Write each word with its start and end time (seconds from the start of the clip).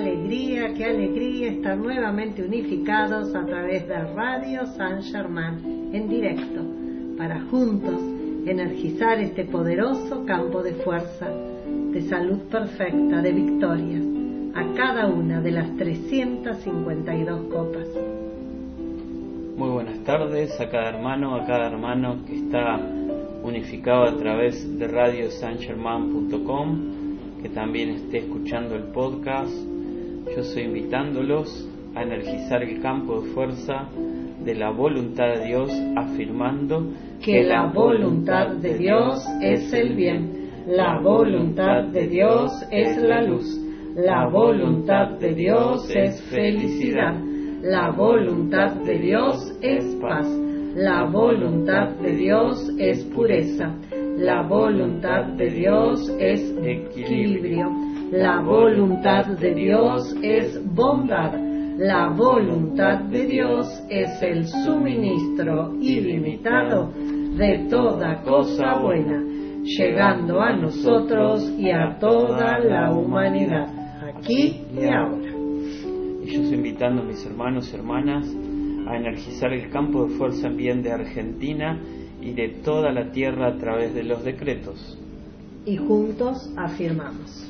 alegría, 0.00 0.72
qué 0.74 0.86
alegría 0.86 1.48
estar 1.50 1.76
nuevamente 1.76 2.42
unificados 2.42 3.34
a 3.34 3.44
través 3.44 3.86
de 3.86 3.98
Radio 4.14 4.64
San 4.66 5.02
Germán 5.02 5.90
en 5.92 6.08
directo 6.08 6.62
para 7.18 7.42
juntos 7.42 8.00
energizar 8.46 9.20
este 9.20 9.44
poderoso 9.44 10.24
campo 10.24 10.62
de 10.62 10.72
fuerza, 10.74 11.28
de 11.28 12.00
salud 12.08 12.38
perfecta, 12.50 13.20
de 13.20 13.32
victorias 13.32 14.02
a 14.54 14.72
cada 14.74 15.06
una 15.06 15.42
de 15.42 15.50
las 15.50 15.76
352 15.76 17.42
copas. 17.52 17.86
Muy 19.56 19.68
buenas 19.68 19.98
tardes 20.04 20.58
a 20.58 20.70
cada 20.70 20.88
hermano, 20.88 21.34
a 21.36 21.44
cada 21.44 21.66
hermano 21.66 22.24
que 22.26 22.36
está 22.36 22.80
unificado 23.42 24.04
a 24.04 24.16
través 24.16 24.78
de 24.78 24.88
radiosangerman.com, 24.88 26.78
que 27.42 27.50
también 27.50 27.90
esté 27.90 28.18
escuchando 28.18 28.76
el 28.76 28.84
podcast. 28.84 29.52
Yo 30.34 30.42
estoy 30.42 30.62
invitándolos 30.62 31.68
a 31.96 32.02
energizar 32.02 32.62
el 32.62 32.80
campo 32.80 33.20
de 33.20 33.30
fuerza 33.30 33.88
de 34.44 34.54
la 34.54 34.70
voluntad 34.70 35.26
de 35.26 35.46
Dios, 35.46 35.70
afirmando 35.96 36.92
Que 37.24 37.42
la 37.42 37.66
voluntad 37.66 38.56
de 38.56 38.78
Dios 38.78 39.26
es 39.42 39.72
el 39.72 39.96
bien, 39.96 40.50
la 40.68 41.00
voluntad 41.00 41.84
de 41.88 42.06
Dios 42.06 42.52
es 42.70 42.96
la 43.02 43.22
luz, 43.22 43.44
la 43.96 44.28
voluntad 44.28 45.18
de 45.18 45.34
Dios 45.34 45.90
es 45.94 46.22
felicidad, 46.30 47.20
la 47.62 47.90
voluntad 47.90 48.72
de 48.84 48.98
Dios 48.98 49.58
es 49.60 49.84
paz, 49.96 50.28
la 50.76 51.06
voluntad 51.10 51.88
de 51.96 52.14
Dios 52.14 52.70
es 52.78 53.04
pureza, 53.06 53.74
la 54.16 54.42
voluntad 54.42 55.24
de 55.36 55.50
Dios 55.50 56.08
es 56.20 56.54
equilibrio, 56.62 57.89
la 58.10 58.40
voluntad 58.40 59.26
de 59.38 59.54
Dios 59.54 60.16
es 60.20 60.60
bondad, 60.74 61.32
la 61.78 62.08
voluntad 62.08 63.02
de 63.04 63.26
Dios 63.26 63.66
es 63.88 64.20
el 64.20 64.48
suministro 64.48 65.74
ilimitado 65.80 66.90
de 67.36 67.66
toda 67.70 68.20
cosa 68.22 68.78
buena, 68.80 69.22
llegando 69.62 70.40
a 70.40 70.56
nosotros 70.56 71.54
y 71.56 71.70
a 71.70 71.98
toda 72.00 72.58
la 72.58 72.92
humanidad, 72.92 73.68
aquí 74.16 74.60
y 74.74 74.84
ahora. 74.86 75.30
Y 76.24 76.32
yo 76.32 76.42
estoy 76.42 76.54
invitando 76.54 77.02
a 77.02 77.04
mis 77.04 77.24
hermanos 77.24 77.72
y 77.72 77.76
hermanas 77.76 78.26
a 78.88 78.96
energizar 78.96 79.52
el 79.52 79.70
campo 79.70 80.06
de 80.06 80.16
fuerza 80.16 80.48
en 80.48 80.56
bien 80.56 80.82
de 80.82 80.90
Argentina 80.90 81.78
y 82.20 82.32
de 82.32 82.48
toda 82.64 82.90
la 82.90 83.12
tierra 83.12 83.46
a 83.46 83.56
través 83.56 83.94
de 83.94 84.02
los 84.02 84.24
decretos. 84.24 84.98
Y 85.64 85.76
juntos 85.76 86.52
afirmamos. 86.56 87.49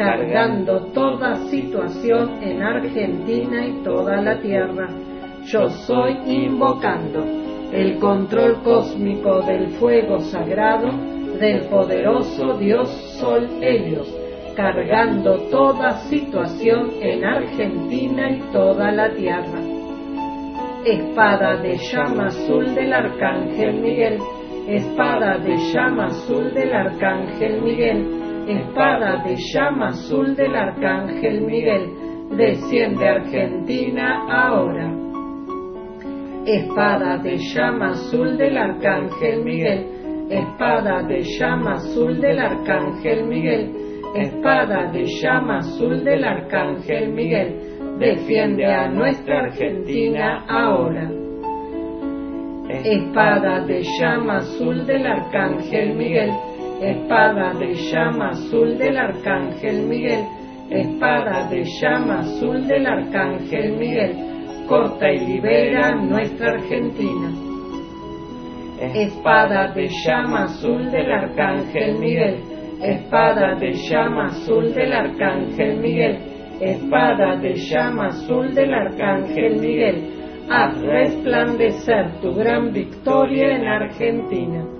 cargando 0.00 0.80
toda 0.94 1.36
situación 1.50 2.42
en 2.42 2.62
Argentina 2.62 3.66
y 3.66 3.84
toda 3.84 4.22
la 4.22 4.40
Tierra. 4.40 4.88
Yo 5.44 5.68
soy 5.68 6.16
invocando 6.24 7.22
el 7.70 7.98
control 7.98 8.62
cósmico 8.62 9.42
del 9.42 9.68
fuego 9.72 10.18
sagrado 10.20 10.88
del 11.38 11.66
poderoso 11.66 12.56
Dios 12.56 12.88
Sol 13.20 13.46
Helios, 13.60 14.08
cargando 14.56 15.36
toda 15.50 15.90
situación 16.08 16.92
en 17.02 17.22
Argentina 17.22 18.30
y 18.30 18.40
toda 18.54 18.92
la 18.92 19.10
Tierra. 19.10 19.60
Espada 20.82 21.58
de 21.58 21.76
llama 21.76 22.28
azul 22.28 22.74
del 22.74 22.94
Arcángel 22.94 23.82
Miguel, 23.82 24.18
espada 24.66 25.36
de 25.36 25.58
llama 25.74 26.06
azul 26.06 26.54
del 26.54 26.72
Arcángel 26.72 27.60
Miguel, 27.60 28.19
espada 28.50 29.22
de 29.24 29.36
llama 29.36 29.88
azul 29.88 30.34
del 30.34 30.54
Arcángel 30.54 31.42
Miguel, 31.42 31.90
desciende 32.36 33.08
Argentina 33.08 34.26
ahora. 34.28 34.92
Espada 36.46 37.18
de 37.18 37.36
llama 37.36 37.90
azul 37.90 38.36
del 38.36 38.56
Arcángel 38.56 39.44
Miguel, 39.44 39.86
espada 40.30 41.02
de 41.02 41.22
llama 41.22 41.74
azul 41.74 42.20
del 42.20 42.38
Arcángel 42.38 43.26
Miguel, 43.26 43.72
espada 44.14 44.90
de 44.90 45.04
llama 45.04 45.58
azul 45.58 46.02
del 46.02 46.24
Arcángel 46.24 47.12
Miguel, 47.12 47.54
defiende 47.98 48.64
a 48.66 48.88
nuestra 48.88 49.40
Argentina 49.40 50.44
ahora. 50.48 51.10
Espada 52.68 53.60
de 53.66 53.82
llama 53.98 54.38
azul 54.38 54.86
del 54.86 55.06
Arcángel 55.06 55.94
Miguel, 55.96 56.30
espada 56.80 57.52
de 57.58 57.74
llama 57.74 58.30
azul 58.30 58.78
del 58.78 58.96
Arcángel 58.96 59.86
Miguel, 59.86 60.24
espada 60.70 61.48
de 61.50 61.64
llama 61.64 62.20
azul 62.20 62.66
del 62.66 62.86
Arcángel 62.86 63.76
Miguel, 63.76 64.14
corta 64.66 65.10
y 65.10 65.26
libera 65.26 65.94
nuestra 65.96 66.52
Argentina. 66.52 67.30
Espada 68.80 69.68
de 69.74 69.88
llama 69.88 70.44
azul 70.44 70.90
del 70.90 71.12
Arcángel 71.12 71.98
Miguel, 71.98 72.36
espada 72.82 73.56
de 73.56 73.72
llama 73.72 74.26
azul 74.26 74.72
del 74.72 74.92
Arcángel 74.92 75.76
Miguel, 75.80 76.18
espada 76.60 77.36
de 77.36 77.54
llama 77.56 78.06
azul 78.06 78.54
del 78.54 78.72
Arcángel 78.72 79.60
Miguel, 79.60 80.46
haz 80.48 80.80
resplandecer 80.80 82.20
tu 82.22 82.34
gran 82.34 82.72
victoria 82.72 83.56
en 83.56 83.66
Argentina. 83.66 84.79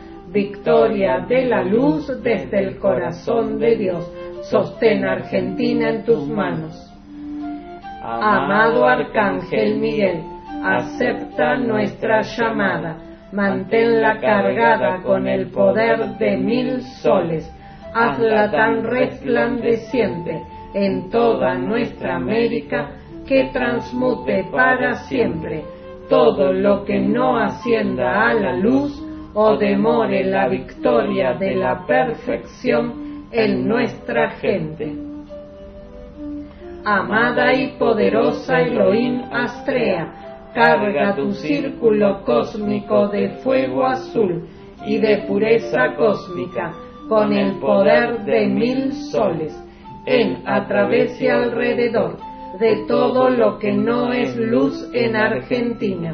Victoria 0.31 1.25
de 1.27 1.45
la 1.45 1.61
luz 1.61 2.07
desde 2.23 2.59
el 2.59 2.79
corazón 2.79 3.59
de 3.59 3.75
Dios. 3.75 4.11
Sostén 4.43 5.03
Argentina 5.03 5.89
en 5.89 6.03
tus 6.05 6.27
manos. 6.27 6.87
Amado 8.01 8.87
Arcángel 8.87 9.77
Miguel, 9.77 10.23
acepta 10.63 11.57
nuestra 11.57 12.21
llamada, 12.21 12.97
manténla 13.31 14.19
cargada 14.19 15.01
con 15.03 15.27
el 15.27 15.51
poder 15.51 16.17
de 16.17 16.37
mil 16.37 16.81
soles, 16.81 17.51
hazla 17.93 18.49
tan 18.49 18.83
resplandeciente 18.83 20.41
en 20.73 21.09
toda 21.09 21.55
nuestra 21.55 22.15
América 22.15 22.89
que 23.27 23.49
transmute 23.53 24.45
para 24.51 24.95
siempre 24.95 25.63
todo 26.09 26.51
lo 26.51 26.83
que 26.85 26.99
no 26.99 27.37
ascienda 27.37 28.29
a 28.29 28.33
la 28.33 28.53
luz 28.53 29.00
o 29.33 29.57
demore 29.57 30.23
la 30.25 30.47
victoria 30.47 31.33
de 31.33 31.55
la 31.55 31.85
perfección 31.85 33.27
en 33.31 33.67
nuestra 33.67 34.31
gente. 34.31 34.93
Amada 36.83 37.53
y 37.53 37.77
poderosa 37.77 38.59
Elohim 38.61 39.21
Astrea, 39.31 40.49
carga 40.53 41.15
tu 41.15 41.31
círculo 41.33 42.23
cósmico 42.25 43.07
de 43.07 43.29
fuego 43.43 43.85
azul 43.85 44.47
y 44.85 44.97
de 44.97 45.19
pureza 45.27 45.95
cósmica 45.95 46.73
con 47.07 47.33
el 47.33 47.59
poder 47.59 48.25
de 48.25 48.47
mil 48.47 48.93
soles, 48.93 49.53
en, 50.05 50.47
a 50.47 50.65
través 50.67 51.21
y 51.21 51.27
alrededor 51.27 52.17
de 52.59 52.85
todo 52.87 53.29
lo 53.29 53.59
que 53.59 53.71
no 53.71 54.11
es 54.11 54.35
luz 54.35 54.89
en 54.93 55.15
Argentina. 55.15 56.13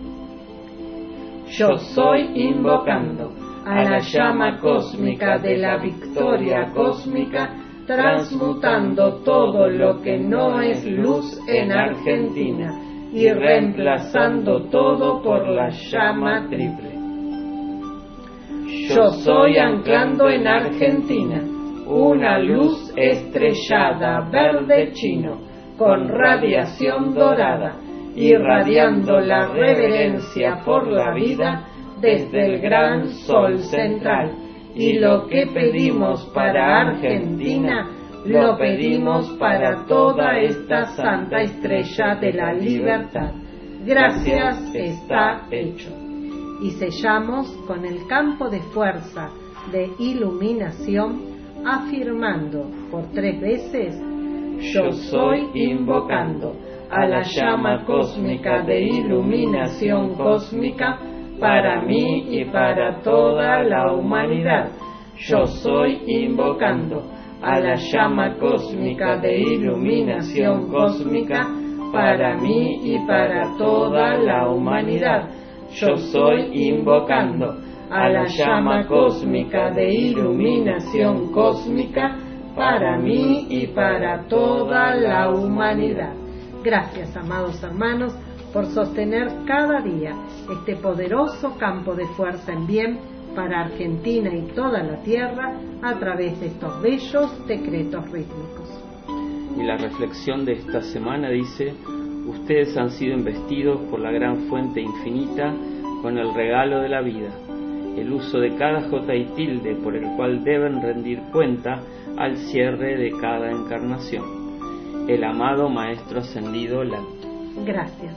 Yo 1.57 1.77
soy 1.77 2.31
invocando 2.33 3.33
a 3.65 3.83
la 3.83 3.99
llama 3.99 4.57
cósmica 4.59 5.37
de 5.37 5.57
la 5.57 5.77
victoria 5.77 6.71
cósmica, 6.73 7.57
transmutando 7.85 9.15
todo 9.25 9.67
lo 9.67 10.01
que 10.01 10.17
no 10.17 10.61
es 10.61 10.85
luz 10.85 11.37
en 11.49 11.73
Argentina 11.73 12.73
y 13.11 13.27
reemplazando 13.29 14.63
todo 14.69 15.21
por 15.21 15.45
la 15.49 15.69
llama 15.69 16.47
triple. 16.49 16.97
Yo 18.87 19.09
soy 19.09 19.57
anclando 19.57 20.29
en 20.29 20.47
Argentina 20.47 21.43
una 21.85 22.39
luz 22.39 22.93
estrellada 22.95 24.21
verde 24.31 24.93
chino 24.93 25.37
con 25.77 26.07
radiación 26.07 27.13
dorada, 27.13 27.75
irradiando 28.15 29.19
la 29.19 29.47
reverencia 29.47 30.61
por 30.65 30.87
la 30.87 31.13
vida 31.13 31.67
desde 31.99 32.45
el 32.45 32.61
gran 32.61 33.09
sol 33.09 33.59
central. 33.59 34.31
Y 34.75 34.99
lo 34.99 35.27
que 35.27 35.47
pedimos 35.47 36.25
para 36.33 36.81
Argentina, 36.81 37.89
lo 38.25 38.57
pedimos 38.57 39.29
para 39.39 39.85
toda 39.85 40.37
esta 40.39 40.85
santa 40.95 41.41
estrella 41.41 42.15
de 42.15 42.33
la 42.33 42.53
libertad. 42.53 43.31
Gracias 43.85 44.73
está 44.73 45.47
hecho. 45.51 45.89
Y 46.61 46.71
sellamos 46.71 47.51
con 47.67 47.85
el 47.85 48.05
campo 48.07 48.49
de 48.49 48.59
fuerza 48.59 49.29
de 49.71 49.89
iluminación, 49.99 51.21
afirmando 51.65 52.69
por 52.89 53.11
tres 53.11 53.39
veces, 53.39 53.99
yo 54.73 54.91
soy 54.91 55.49
invocando 55.53 56.55
a 56.91 57.05
la 57.07 57.21
llama 57.21 57.85
cósmica 57.85 58.63
de 58.63 58.81
iluminación 58.81 60.15
cósmica 60.15 60.99
para 61.39 61.81
mí 61.81 62.27
y 62.29 62.45
para 62.45 63.01
toda 63.01 63.63
la 63.63 63.93
humanidad. 63.93 64.69
Yo 65.17 65.45
soy 65.47 66.01
invocando 66.05 67.03
a 67.41 67.59
la 67.59 67.75
llama 67.75 68.35
cósmica 68.37 69.17
de 69.17 69.37
iluminación 69.37 70.69
cósmica 70.69 71.47
para 71.93 72.35
mí 72.35 72.81
y 72.83 72.99
para 73.07 73.57
toda 73.57 74.17
la 74.17 74.49
humanidad. 74.49 75.29
Yo 75.73 75.95
soy 75.95 76.49
invocando 76.69 77.55
a 77.89 78.09
la 78.09 78.25
llama 78.25 78.85
cósmica 78.87 79.71
de 79.71 79.93
iluminación 79.93 81.31
cósmica 81.31 82.17
para 82.55 82.97
mí 82.97 83.47
y 83.49 83.67
para 83.67 84.27
toda 84.27 84.95
la 84.95 85.29
humanidad. 85.29 86.13
Gracias, 86.63 87.17
amados 87.17 87.63
hermanos, 87.63 88.13
por 88.53 88.67
sostener 88.67 89.29
cada 89.47 89.81
día 89.81 90.13
este 90.51 90.75
poderoso 90.75 91.57
campo 91.57 91.95
de 91.95 92.05
fuerza 92.09 92.53
en 92.53 92.67
bien 92.67 92.99
para 93.35 93.61
Argentina 93.61 94.29
y 94.31 94.43
toda 94.53 94.83
la 94.83 95.01
tierra 95.01 95.57
a 95.81 95.97
través 95.97 96.39
de 96.39 96.47
estos 96.47 96.79
bellos 96.83 97.47
decretos 97.47 98.11
rítmicos. 98.11 98.69
Y 99.57 99.63
la 99.63 99.77
reflexión 99.77 100.45
de 100.45 100.53
esta 100.53 100.81
semana 100.81 101.29
dice, 101.29 101.73
ustedes 102.27 102.77
han 102.77 102.91
sido 102.91 103.15
investidos 103.15 103.81
por 103.89 103.99
la 103.99 104.11
gran 104.11 104.47
fuente 104.47 104.81
infinita 104.81 105.55
con 106.03 106.19
el 106.19 106.31
regalo 106.35 106.81
de 106.81 106.89
la 106.89 107.01
vida, 107.01 107.31
el 107.97 108.11
uso 108.11 108.37
de 108.37 108.55
cada 108.55 108.87
jota 108.87 109.15
y 109.15 109.25
tilde 109.33 109.75
por 109.77 109.95
el 109.95 110.05
cual 110.15 110.43
deben 110.43 110.79
rendir 110.79 111.21
cuenta 111.31 111.81
al 112.17 112.37
cierre 112.37 112.97
de 112.97 113.11
cada 113.19 113.49
encarnación. 113.49 114.40
El 115.11 115.25
amado 115.25 115.67
Maestro 115.67 116.21
Ascendido 116.21 116.85
Lanto. 116.85 117.27
Gracias. 117.65 118.15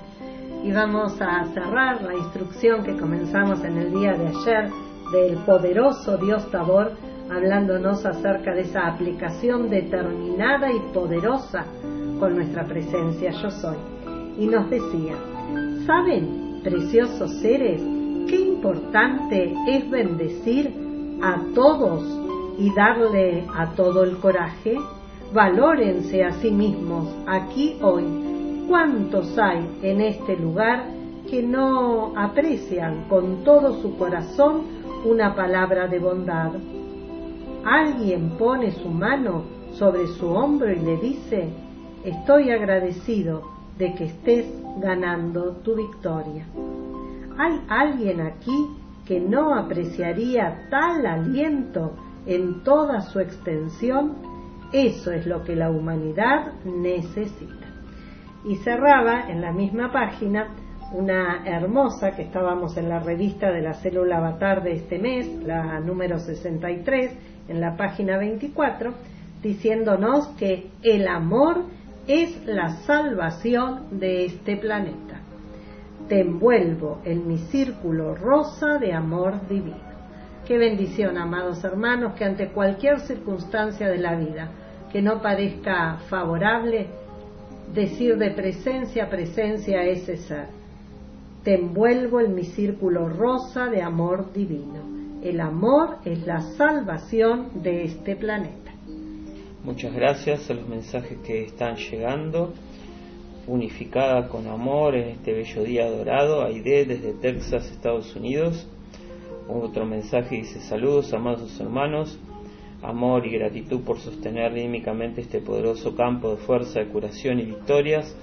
Y 0.62 0.70
vamos 0.70 1.20
a 1.20 1.44
cerrar 1.46 2.00
la 2.02 2.14
instrucción 2.14 2.84
que 2.84 2.96
comenzamos 2.96 3.64
en 3.64 3.78
el 3.78 3.92
día 3.92 4.12
de 4.12 4.28
ayer 4.28 4.70
del 5.10 5.38
poderoso 5.38 6.16
Dios 6.18 6.48
Tabor, 6.52 6.92
hablándonos 7.28 8.06
acerca 8.06 8.54
de 8.54 8.60
esa 8.60 8.86
aplicación 8.86 9.70
determinada 9.70 10.70
y 10.70 10.78
poderosa 10.94 11.64
con 12.20 12.36
nuestra 12.36 12.64
presencia 12.64 13.32
yo 13.42 13.50
soy. 13.50 13.76
Y 14.38 14.46
nos 14.46 14.70
decía, 14.70 15.16
¿saben, 15.86 16.60
preciosos 16.62 17.40
seres, 17.40 17.82
qué 18.28 18.38
importante 18.38 19.52
es 19.66 19.90
bendecir 19.90 20.72
a 21.20 21.42
todos 21.56 22.04
y 22.56 22.72
darle 22.72 23.44
a 23.52 23.72
todo 23.72 24.04
el 24.04 24.16
coraje? 24.18 24.78
Valórense 25.34 26.22
a 26.22 26.30
sí 26.34 26.48
mismos 26.48 27.08
aquí 27.26 27.76
hoy. 27.82 28.04
¿Cuántos 28.68 29.36
hay 29.36 29.68
en 29.82 30.00
este 30.00 30.36
lugar 30.36 30.84
que 31.28 31.42
no 31.42 32.12
aprecian 32.16 33.08
con 33.08 33.42
todo 33.42 33.82
su 33.82 33.96
corazón 33.96 34.62
una 35.04 35.34
palabra 35.34 35.88
de 35.88 35.98
bondad? 35.98 36.52
Alguien 37.64 38.36
pone 38.38 38.70
su 38.80 38.88
mano 38.88 39.42
sobre 39.72 40.06
su 40.06 40.28
hombro 40.28 40.72
y 40.72 40.78
le 40.78 40.98
dice, 40.98 41.48
estoy 42.04 42.52
agradecido 42.52 43.42
de 43.76 43.92
que 43.96 44.04
estés 44.04 44.46
ganando 44.80 45.56
tu 45.64 45.74
victoria. 45.74 46.46
¿Hay 47.38 47.60
alguien 47.68 48.20
aquí 48.20 48.68
que 49.04 49.18
no 49.18 49.52
apreciaría 49.56 50.68
tal 50.70 51.04
aliento 51.04 51.90
en 52.24 52.62
toda 52.62 53.00
su 53.00 53.18
extensión? 53.18 54.33
Eso 54.74 55.12
es 55.12 55.24
lo 55.24 55.44
que 55.44 55.54
la 55.54 55.70
humanidad 55.70 56.54
necesita. 56.64 57.64
Y 58.44 58.56
cerraba 58.56 59.30
en 59.30 59.40
la 59.40 59.52
misma 59.52 59.92
página 59.92 60.48
una 60.92 61.44
hermosa 61.46 62.10
que 62.16 62.22
estábamos 62.22 62.76
en 62.76 62.88
la 62.88 62.98
revista 62.98 63.52
de 63.52 63.62
la 63.62 63.74
célula 63.74 64.16
avatar 64.18 64.64
de 64.64 64.72
este 64.72 64.98
mes, 64.98 65.28
la 65.44 65.78
número 65.78 66.18
63, 66.18 67.12
en 67.46 67.60
la 67.60 67.76
página 67.76 68.18
24, 68.18 68.94
diciéndonos 69.40 70.26
que 70.38 70.72
el 70.82 71.06
amor 71.06 71.66
es 72.08 72.44
la 72.44 72.70
salvación 72.84 74.00
de 74.00 74.24
este 74.24 74.56
planeta. 74.56 75.20
Te 76.08 76.18
envuelvo 76.18 76.98
en 77.04 77.28
mi 77.28 77.38
círculo 77.38 78.16
rosa 78.16 78.78
de 78.80 78.92
amor 78.92 79.46
divino. 79.46 79.93
Qué 80.46 80.58
bendición, 80.58 81.16
amados 81.16 81.64
hermanos, 81.64 82.14
que 82.14 82.24
ante 82.24 82.48
cualquier 82.48 83.00
circunstancia 83.00 83.88
de 83.88 83.96
la 83.96 84.14
vida 84.14 84.50
que 84.92 85.00
no 85.00 85.22
parezca 85.22 85.98
favorable, 86.10 86.86
decir 87.74 88.18
de 88.18 88.30
presencia 88.30 89.04
a 89.04 89.10
presencia 89.10 89.82
ese 89.84 90.18
ser. 90.18 90.48
Te 91.42 91.54
envuelvo 91.54 92.20
en 92.20 92.34
mi 92.34 92.44
círculo 92.44 93.08
rosa 93.08 93.66
de 93.66 93.80
amor 93.80 94.32
divino. 94.34 95.20
El 95.22 95.40
amor 95.40 95.96
es 96.04 96.26
la 96.26 96.42
salvación 96.42 97.62
de 97.62 97.84
este 97.84 98.14
planeta. 98.14 98.72
Muchas 99.64 99.94
gracias 99.94 100.50
a 100.50 100.54
los 100.54 100.68
mensajes 100.68 101.18
que 101.26 101.44
están 101.44 101.76
llegando. 101.76 102.52
Unificada 103.46 104.28
con 104.28 104.46
amor 104.46 104.94
en 104.94 105.08
este 105.08 105.32
bello 105.32 105.64
día 105.64 105.90
dorado, 105.90 106.44
Aide 106.44 106.84
desde 106.84 107.14
Texas, 107.14 107.70
Estados 107.70 108.14
Unidos. 108.14 108.68
Otro 109.48 109.84
mensaje 109.84 110.36
dice 110.36 110.60
saludos, 110.60 111.12
amados 111.12 111.60
hermanos, 111.60 112.18
amor 112.82 113.26
y 113.26 113.30
gratitud 113.30 113.82
por 113.82 113.98
sostener 113.98 114.52
rítmicamente 114.52 115.20
este 115.20 115.40
poderoso 115.40 115.94
campo 115.94 116.30
de 116.30 116.36
fuerza, 116.38 116.80
de 116.80 116.86
curación 116.86 117.40
y 117.40 117.44
victorias. 117.44 118.16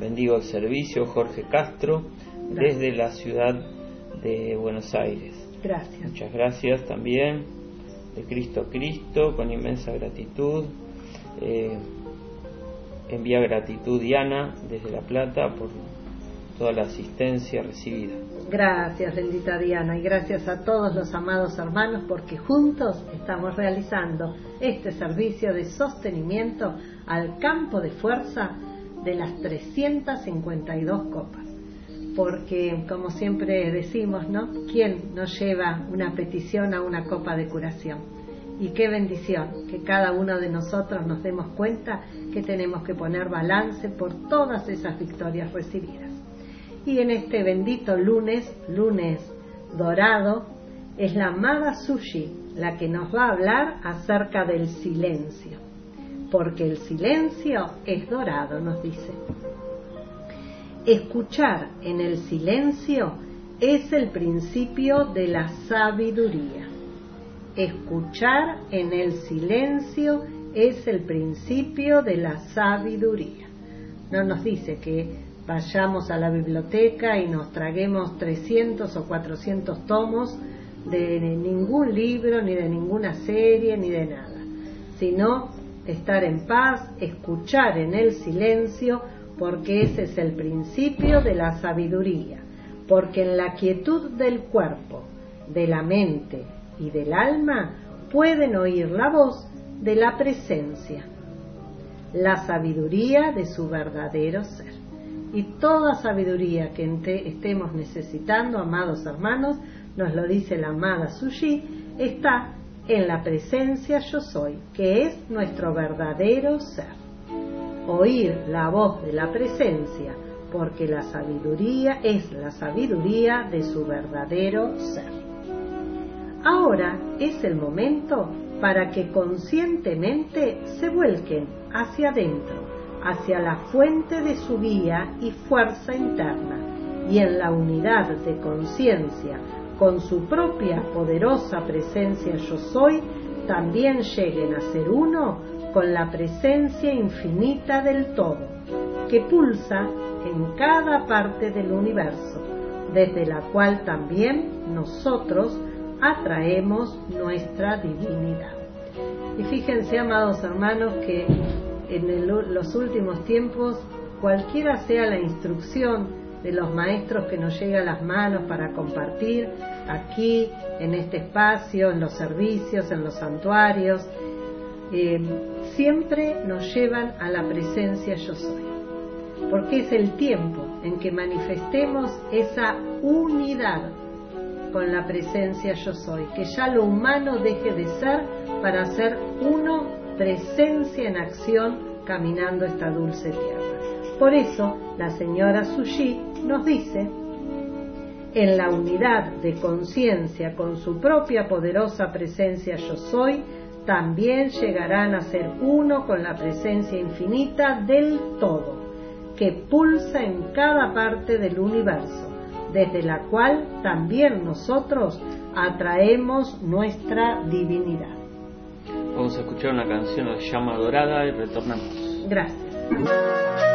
Bendigo 0.00 0.36
el 0.36 0.42
servicio, 0.42 1.06
Jorge 1.06 1.44
Castro, 1.50 2.02
desde 2.50 2.92
la 2.92 3.12
ciudad 3.12 3.54
de 4.22 4.56
Buenos 4.56 4.92
Aires. 4.94 5.34
Gracias. 5.62 6.10
Muchas 6.10 6.32
gracias 6.32 6.84
también, 6.86 7.44
de 8.16 8.24
Cristo 8.24 8.62
a 8.62 8.70
Cristo, 8.70 9.36
con 9.36 9.52
inmensa 9.52 9.92
gratitud. 9.92 10.64
Eh, 11.40 11.78
envía 13.08 13.38
gratitud 13.40 14.00
Diana 14.00 14.54
desde 14.68 14.90
La 14.90 15.00
Plata 15.00 15.54
por 15.54 15.68
toda 16.58 16.72
la 16.72 16.82
asistencia 16.82 17.62
recibida. 17.62 18.14
Gracias, 18.50 19.14
bendita 19.14 19.58
Diana, 19.58 19.98
y 19.98 20.02
gracias 20.02 20.46
a 20.48 20.64
todos 20.64 20.94
los 20.94 21.12
amados 21.14 21.58
hermanos 21.58 22.04
porque 22.08 22.36
juntos 22.36 23.04
estamos 23.12 23.56
realizando 23.56 24.36
este 24.60 24.92
servicio 24.92 25.52
de 25.52 25.64
sostenimiento 25.64 26.74
al 27.06 27.38
campo 27.38 27.80
de 27.80 27.90
fuerza 27.90 28.56
de 29.04 29.14
las 29.14 29.40
352 29.40 31.08
copas. 31.12 31.44
Porque, 32.14 32.84
como 32.88 33.10
siempre 33.10 33.70
decimos, 33.70 34.28
¿no? 34.28 34.50
¿Quién 34.72 35.14
nos 35.14 35.38
lleva 35.38 35.86
una 35.92 36.14
petición 36.14 36.72
a 36.72 36.80
una 36.80 37.04
copa 37.04 37.36
de 37.36 37.46
curación? 37.46 37.98
Y 38.58 38.70
qué 38.70 38.88
bendición 38.88 39.66
que 39.68 39.82
cada 39.82 40.12
uno 40.12 40.40
de 40.40 40.48
nosotros 40.48 41.06
nos 41.06 41.22
demos 41.22 41.48
cuenta 41.48 42.04
que 42.32 42.42
tenemos 42.42 42.82
que 42.84 42.94
poner 42.94 43.28
balance 43.28 43.90
por 43.90 44.28
todas 44.28 44.66
esas 44.66 44.98
victorias 44.98 45.52
recibidas. 45.52 46.05
Y 46.86 47.00
en 47.00 47.10
este 47.10 47.42
bendito 47.42 47.96
lunes, 47.96 48.50
lunes 48.68 49.20
dorado, 49.76 50.46
es 50.96 51.14
la 51.14 51.26
amada 51.26 51.74
Sushi 51.74 52.46
la 52.54 52.78
que 52.78 52.88
nos 52.88 53.14
va 53.14 53.26
a 53.26 53.32
hablar 53.32 53.80
acerca 53.82 54.44
del 54.44 54.68
silencio. 54.68 55.58
Porque 56.30 56.64
el 56.64 56.78
silencio 56.78 57.70
es 57.84 58.08
dorado, 58.08 58.60
nos 58.60 58.82
dice. 58.82 59.10
Escuchar 60.86 61.70
en 61.82 62.00
el 62.00 62.18
silencio 62.18 63.14
es 63.60 63.92
el 63.92 64.10
principio 64.10 65.06
de 65.06 65.28
la 65.28 65.48
sabiduría. 65.68 66.68
Escuchar 67.56 68.60
en 68.70 68.92
el 68.92 69.12
silencio 69.12 70.22
es 70.54 70.86
el 70.86 71.00
principio 71.02 72.02
de 72.02 72.16
la 72.16 72.38
sabiduría. 72.54 73.48
No 74.10 74.22
nos 74.24 74.44
dice 74.44 74.78
que 74.78 75.25
vayamos 75.46 76.10
a 76.10 76.18
la 76.18 76.30
biblioteca 76.30 77.18
y 77.18 77.28
nos 77.28 77.52
traguemos 77.52 78.18
300 78.18 78.96
o 78.96 79.04
400 79.04 79.86
tomos 79.86 80.36
de 80.90 81.20
ningún 81.20 81.94
libro, 81.94 82.42
ni 82.42 82.54
de 82.54 82.68
ninguna 82.68 83.14
serie, 83.24 83.76
ni 83.76 83.90
de 83.90 84.06
nada, 84.06 84.38
sino 84.98 85.50
estar 85.86 86.24
en 86.24 86.46
paz, 86.46 86.88
escuchar 87.00 87.78
en 87.78 87.94
el 87.94 88.14
silencio, 88.14 89.02
porque 89.38 89.82
ese 89.82 90.04
es 90.04 90.18
el 90.18 90.32
principio 90.32 91.20
de 91.20 91.34
la 91.34 91.58
sabiduría, 91.60 92.38
porque 92.88 93.22
en 93.22 93.36
la 93.36 93.54
quietud 93.54 94.10
del 94.12 94.40
cuerpo, 94.40 95.02
de 95.48 95.66
la 95.66 95.82
mente 95.82 96.42
y 96.78 96.90
del 96.90 97.12
alma 97.12 97.72
pueden 98.10 98.56
oír 98.56 98.90
la 98.90 99.10
voz 99.10 99.46
de 99.80 99.94
la 99.94 100.16
presencia, 100.16 101.04
la 102.12 102.46
sabiduría 102.46 103.32
de 103.32 103.46
su 103.46 103.68
verdadero 103.68 104.44
ser. 104.44 104.75
Y 105.36 105.42
toda 105.60 105.96
sabiduría 105.96 106.72
que 106.72 106.82
estemos 107.26 107.74
necesitando, 107.74 108.58
amados 108.58 109.04
hermanos, 109.04 109.58
nos 109.94 110.14
lo 110.14 110.26
dice 110.26 110.56
la 110.56 110.68
amada 110.68 111.08
Sushi, 111.10 111.92
está 111.98 112.54
en 112.88 113.06
la 113.06 113.22
presencia 113.22 113.98
yo 113.98 114.22
soy, 114.22 114.58
que 114.72 115.02
es 115.02 115.28
nuestro 115.28 115.74
verdadero 115.74 116.58
ser. 116.58 116.88
Oír 117.86 118.34
la 118.48 118.70
voz 118.70 119.02
de 119.02 119.12
la 119.12 119.30
presencia, 119.30 120.14
porque 120.50 120.88
la 120.88 121.02
sabiduría 121.02 122.00
es 122.02 122.32
la 122.32 122.50
sabiduría 122.52 123.46
de 123.50 123.62
su 123.62 123.84
verdadero 123.84 124.80
ser. 124.80 125.12
Ahora 126.44 126.98
es 127.20 127.44
el 127.44 127.56
momento 127.56 128.30
para 128.62 128.90
que 128.90 129.12
conscientemente 129.12 130.62
se 130.80 130.88
vuelquen 130.88 131.46
hacia 131.74 132.08
adentro, 132.08 132.75
hacia 133.06 133.38
la 133.38 133.56
fuente 133.70 134.20
de 134.20 134.36
su 134.36 134.58
guía 134.58 135.14
y 135.20 135.30
fuerza 135.30 135.94
interna, 135.94 136.56
y 137.08 137.18
en 137.18 137.38
la 137.38 137.52
unidad 137.52 138.08
de 138.08 138.36
conciencia 138.38 139.38
con 139.78 140.00
su 140.00 140.24
propia 140.24 140.82
poderosa 140.92 141.60
presencia 141.60 142.34
yo 142.36 142.56
soy, 142.56 143.00
también 143.46 144.00
lleguen 144.00 144.54
a 144.56 144.60
ser 144.72 144.88
uno 144.88 145.38
con 145.72 145.92
la 145.92 146.10
presencia 146.10 146.92
infinita 146.92 147.82
del 147.82 148.14
todo, 148.14 148.38
que 149.08 149.20
pulsa 149.20 149.86
en 150.24 150.56
cada 150.56 151.06
parte 151.06 151.52
del 151.52 151.70
universo, 151.70 152.42
desde 152.92 153.26
la 153.26 153.40
cual 153.52 153.84
también 153.84 154.74
nosotros 154.74 155.56
atraemos 156.00 156.98
nuestra 157.08 157.76
divinidad. 157.76 158.54
Y 159.38 159.44
fíjense, 159.44 159.98
amados 159.98 160.42
hermanos, 160.42 160.94
que 161.06 161.26
en 161.88 162.26
los 162.54 162.74
últimos 162.74 163.24
tiempos, 163.24 163.78
cualquiera 164.20 164.78
sea 164.86 165.06
la 165.06 165.18
instrucción 165.18 166.08
de 166.42 166.52
los 166.52 166.72
maestros 166.74 167.26
que 167.26 167.38
nos 167.38 167.58
llega 167.58 167.80
a 167.80 167.84
las 167.84 168.02
manos 168.02 168.42
para 168.48 168.72
compartir 168.72 169.48
aquí, 169.88 170.50
en 170.78 170.94
este 170.94 171.18
espacio, 171.18 171.90
en 171.90 172.00
los 172.00 172.12
servicios, 172.12 172.90
en 172.90 173.04
los 173.04 173.14
santuarios, 173.14 174.06
eh, 174.92 175.20
siempre 175.74 176.44
nos 176.46 176.72
llevan 176.74 177.14
a 177.18 177.28
la 177.30 177.42
presencia 177.42 178.14
yo 178.14 178.34
soy, 178.34 178.62
porque 179.50 179.80
es 179.80 179.92
el 179.92 180.12
tiempo 180.12 180.64
en 180.84 180.98
que 180.98 181.10
manifestemos 181.10 182.12
esa 182.30 182.76
unidad 183.02 183.90
con 184.72 184.92
la 184.92 185.06
presencia 185.06 185.72
yo 185.74 185.94
soy, 185.94 186.24
que 186.36 186.44
ya 186.44 186.68
lo 186.68 186.84
humano 186.84 187.38
deje 187.38 187.72
de 187.72 187.86
ser 187.98 188.20
para 188.62 188.84
ser 188.86 189.18
uno 189.40 190.05
presencia 190.16 191.08
en 191.08 191.16
acción 191.16 191.78
caminando 192.04 192.64
esta 192.64 192.90
dulce 192.90 193.30
tierra. 193.30 194.18
Por 194.18 194.32
eso 194.32 194.76
la 194.96 195.10
señora 195.10 195.64
Sushi 195.64 196.20
nos 196.44 196.64
dice, 196.64 197.08
en 198.34 198.56
la 198.56 198.70
unidad 198.70 199.32
de 199.42 199.54
conciencia 199.54 200.54
con 200.54 200.76
su 200.76 200.98
propia 201.00 201.48
poderosa 201.48 202.12
presencia 202.12 202.76
yo 202.76 202.96
soy, 202.96 203.42
también 203.84 204.50
llegarán 204.50 205.14
a 205.14 205.22
ser 205.22 205.48
uno 205.60 206.06
con 206.06 206.22
la 206.22 206.34
presencia 206.34 206.98
infinita 206.98 207.80
del 207.86 208.18
todo, 208.40 208.74
que 209.36 209.52
pulsa 209.70 210.22
en 210.22 210.52
cada 210.54 210.92
parte 210.92 211.38
del 211.38 211.58
universo, 211.58 212.30
desde 212.72 213.02
la 213.02 213.20
cual 213.30 213.80
también 213.82 214.44
nosotros 214.44 215.20
atraemos 215.54 216.60
nuestra 216.62 217.42
divinidad. 217.48 218.15
Vamos 219.16 219.34
a 219.34 219.40
escuchar 219.40 219.72
una 219.72 219.88
canción 219.88 220.26
de 220.26 220.40
llama 220.50 220.76
dorada 220.76 221.24
y 221.24 221.30
retornamos. 221.30 222.26
Gracias, 222.28 223.65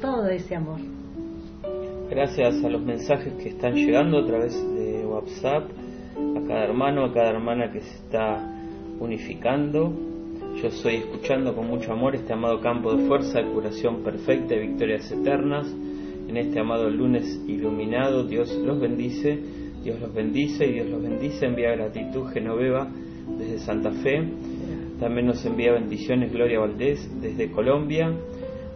todo 0.00 0.28
ese 0.28 0.56
amor. 0.56 0.80
Gracias 2.10 2.64
a 2.64 2.68
los 2.68 2.82
mensajes 2.82 3.32
que 3.34 3.50
están 3.50 3.74
llegando 3.74 4.18
a 4.18 4.26
través 4.26 4.52
de 4.74 5.06
WhatsApp, 5.06 5.70
a 6.16 6.48
cada 6.48 6.64
hermano, 6.64 7.04
a 7.04 7.12
cada 7.12 7.30
hermana 7.30 7.70
que 7.70 7.80
se 7.80 7.94
está 7.98 8.52
unificando. 8.98 9.92
Yo 10.60 10.68
estoy 10.68 10.96
escuchando 10.96 11.54
con 11.54 11.68
mucho 11.68 11.92
amor 11.92 12.16
este 12.16 12.32
amado 12.32 12.60
campo 12.60 12.92
de 12.96 13.06
fuerza, 13.06 13.40
de 13.40 13.52
curación 13.52 14.02
perfecta 14.02 14.56
y 14.56 14.66
victorias 14.66 15.10
eternas. 15.12 15.72
En 16.28 16.36
este 16.36 16.58
amado 16.58 16.90
lunes 16.90 17.40
iluminado, 17.46 18.24
Dios 18.24 18.52
los 18.56 18.80
bendice, 18.80 19.38
Dios 19.84 20.00
los 20.00 20.12
bendice 20.12 20.66
y 20.66 20.72
Dios 20.72 20.88
los 20.88 21.00
bendice. 21.00 21.46
Envía 21.46 21.76
gratitud 21.76 22.26
Genoveva 22.32 22.88
desde 23.38 23.58
Santa 23.58 23.92
Fe. 23.92 24.28
También 24.98 25.26
nos 25.26 25.46
envía 25.46 25.72
bendiciones 25.72 26.32
Gloria 26.32 26.58
Valdés 26.58 27.08
desde 27.20 27.52
Colombia. 27.52 28.12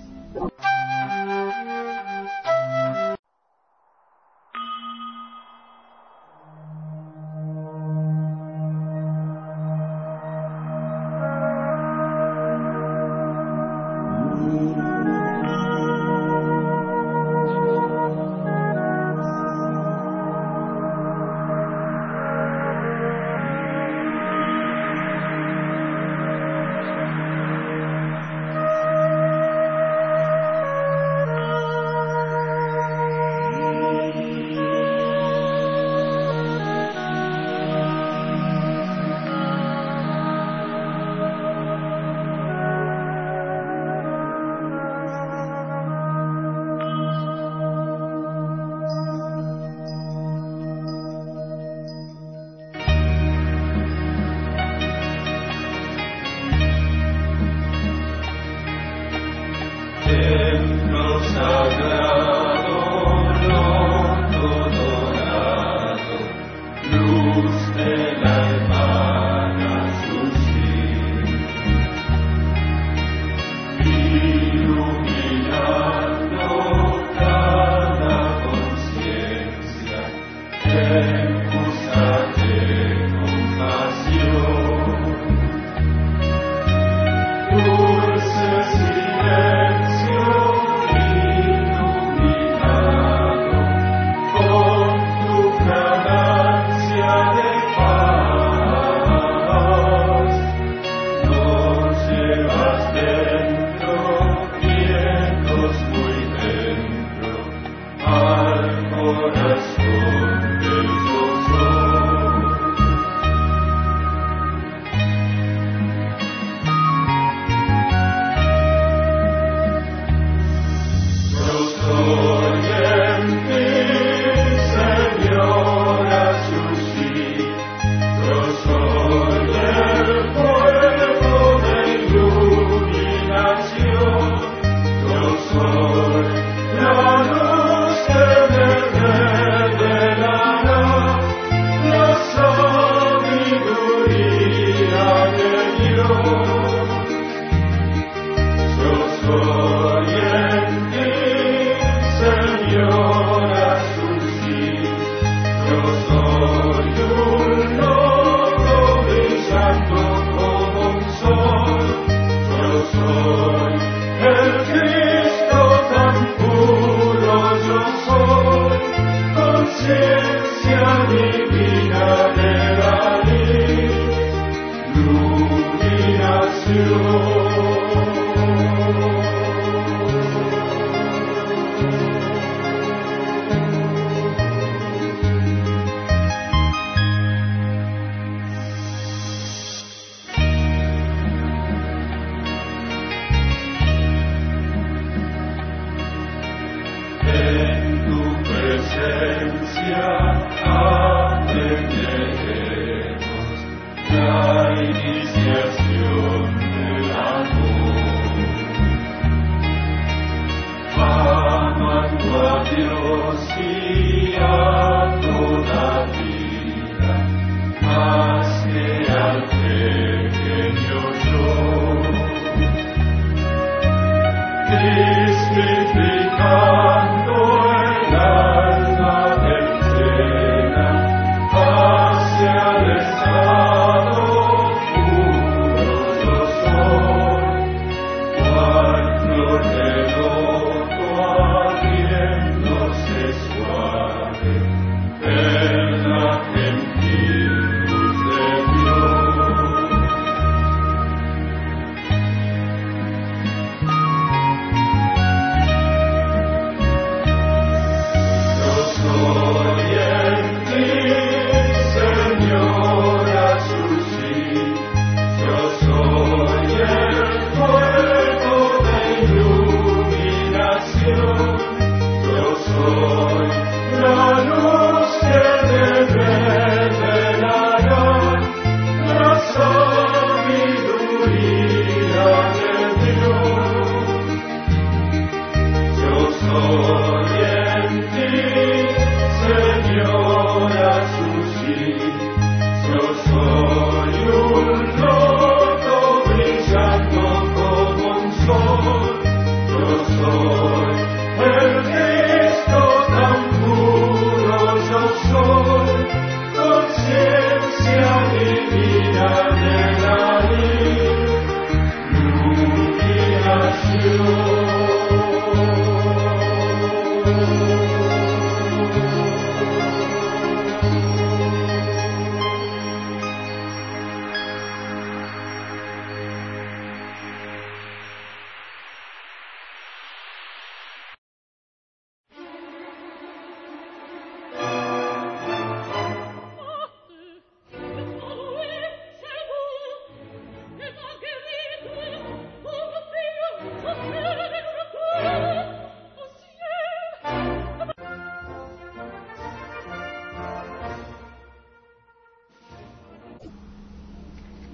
in 219.75 220.75
your 220.87 221.13
joy. 221.25 221.94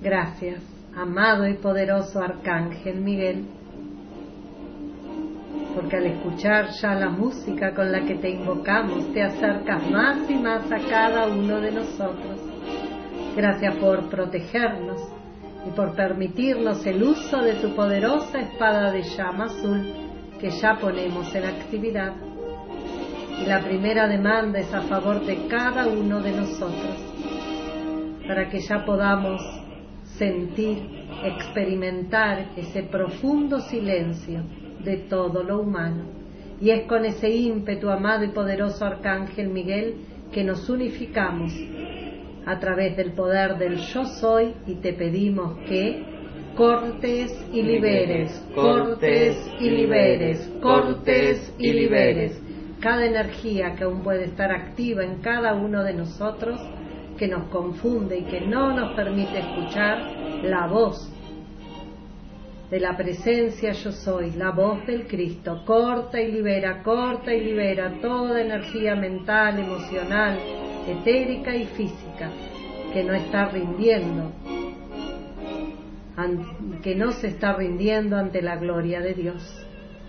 Gracias, 0.02 0.64
amado 0.98 1.48
y 1.48 1.54
poderoso 1.54 2.24
Arcángel 2.24 3.02
Miguel, 3.02 3.46
porque 5.76 5.98
al 5.98 6.08
escuchar 6.08 6.70
ya 6.82 6.96
la 6.96 7.10
música 7.10 7.76
con 7.76 7.92
la 7.92 8.02
que 8.02 8.16
te 8.16 8.32
invocamos, 8.32 9.14
te 9.14 9.22
acercas 9.22 9.88
más 9.92 10.28
y 10.28 10.34
más 10.34 10.72
a 10.72 10.80
cada 10.90 11.28
uno 11.28 11.62
de 11.62 11.72
nosotros. 11.72 12.42
Gracias 13.36 13.76
por 13.76 14.10
protegernos 14.10 15.08
y 15.68 15.70
por 15.76 15.96
permitirnos 15.96 16.84
el 16.88 17.04
uso 17.04 17.38
de 17.38 17.54
tu 17.54 17.76
poderosa 17.76 18.40
espada 18.40 18.92
de 18.92 19.04
llama 19.04 19.46
azul 19.46 19.86
que 20.40 20.50
ya 20.50 20.80
ponemos 20.80 21.34
en 21.36 21.46
actividad. 21.46 22.14
Y 23.40 23.46
la 23.46 23.60
primera 23.60 24.08
demanda 24.08 24.58
es 24.58 24.74
a 24.74 24.82
favor 24.82 25.24
de 25.28 25.46
cada 25.46 25.86
uno 25.86 26.22
de 26.22 26.32
nosotros, 26.32 26.98
para 28.28 28.50
que 28.50 28.62
ya 28.62 28.84
podamos 28.84 29.61
sentir, 30.18 30.78
experimentar 31.24 32.52
ese 32.56 32.84
profundo 32.84 33.60
silencio 33.60 34.44
de 34.84 34.98
todo 34.98 35.44
lo 35.44 35.62
humano. 35.62 36.06
Y 36.60 36.70
es 36.70 36.88
con 36.88 37.06
ese 37.06 37.30
ímpetu, 37.30 37.90
amado 37.90 38.24
y 38.24 38.30
poderoso 38.30 38.86
Arcángel 38.86 39.50
Miguel, 39.50 39.96
que 40.32 40.44
nos 40.44 40.70
unificamos 40.70 41.54
a 42.46 42.60
través 42.60 42.96
del 42.96 43.14
poder 43.14 43.58
del 43.58 43.78
yo 43.78 44.06
soy 44.06 44.54
y 44.68 44.76
te 44.76 44.94
pedimos 44.94 45.58
que 45.68 46.04
cortes 46.56 47.32
y 47.52 47.62
liberes, 47.62 48.32
cortes 48.54 49.38
y 49.60 49.70
liberes, 49.70 50.52
cortes 50.62 51.56
y 51.58 51.74
liberes 51.74 52.42
cada 52.82 53.06
energía 53.06 53.76
que 53.76 53.84
aún 53.84 54.02
puede 54.02 54.26
estar 54.26 54.52
activa 54.52 55.04
en 55.04 55.22
cada 55.22 55.54
uno 55.54 55.84
de 55.84 55.94
nosotros, 55.94 56.60
que 57.22 57.28
nos 57.28 57.50
confunde 57.50 58.18
y 58.18 58.24
que 58.24 58.42
no 58.42 58.74
nos 58.74 58.96
permite 58.96 59.38
escuchar 59.38 60.00
la 60.42 60.66
voz 60.66 61.08
de 62.72 62.80
la 62.80 62.98
presencia 62.98 63.74
yo 63.74 63.92
soy, 63.92 64.32
la 64.32 64.50
voz 64.50 64.84
del 64.88 65.06
Cristo. 65.06 65.62
Corta 65.64 66.20
y 66.20 66.32
libera, 66.32 66.82
corta 66.82 67.32
y 67.32 67.42
libera 67.42 67.94
toda 68.02 68.42
energía 68.42 68.96
mental, 68.96 69.60
emocional, 69.60 70.40
etérica 70.88 71.56
y 71.56 71.66
física 71.66 72.32
que 72.92 73.04
no 73.04 73.14
está 73.14 73.50
rindiendo, 73.50 74.32
que 76.82 76.96
no 76.96 77.12
se 77.12 77.28
está 77.28 77.54
rindiendo 77.54 78.18
ante 78.18 78.42
la 78.42 78.56
gloria 78.56 79.00
de 79.00 79.14
Dios. 79.14 79.68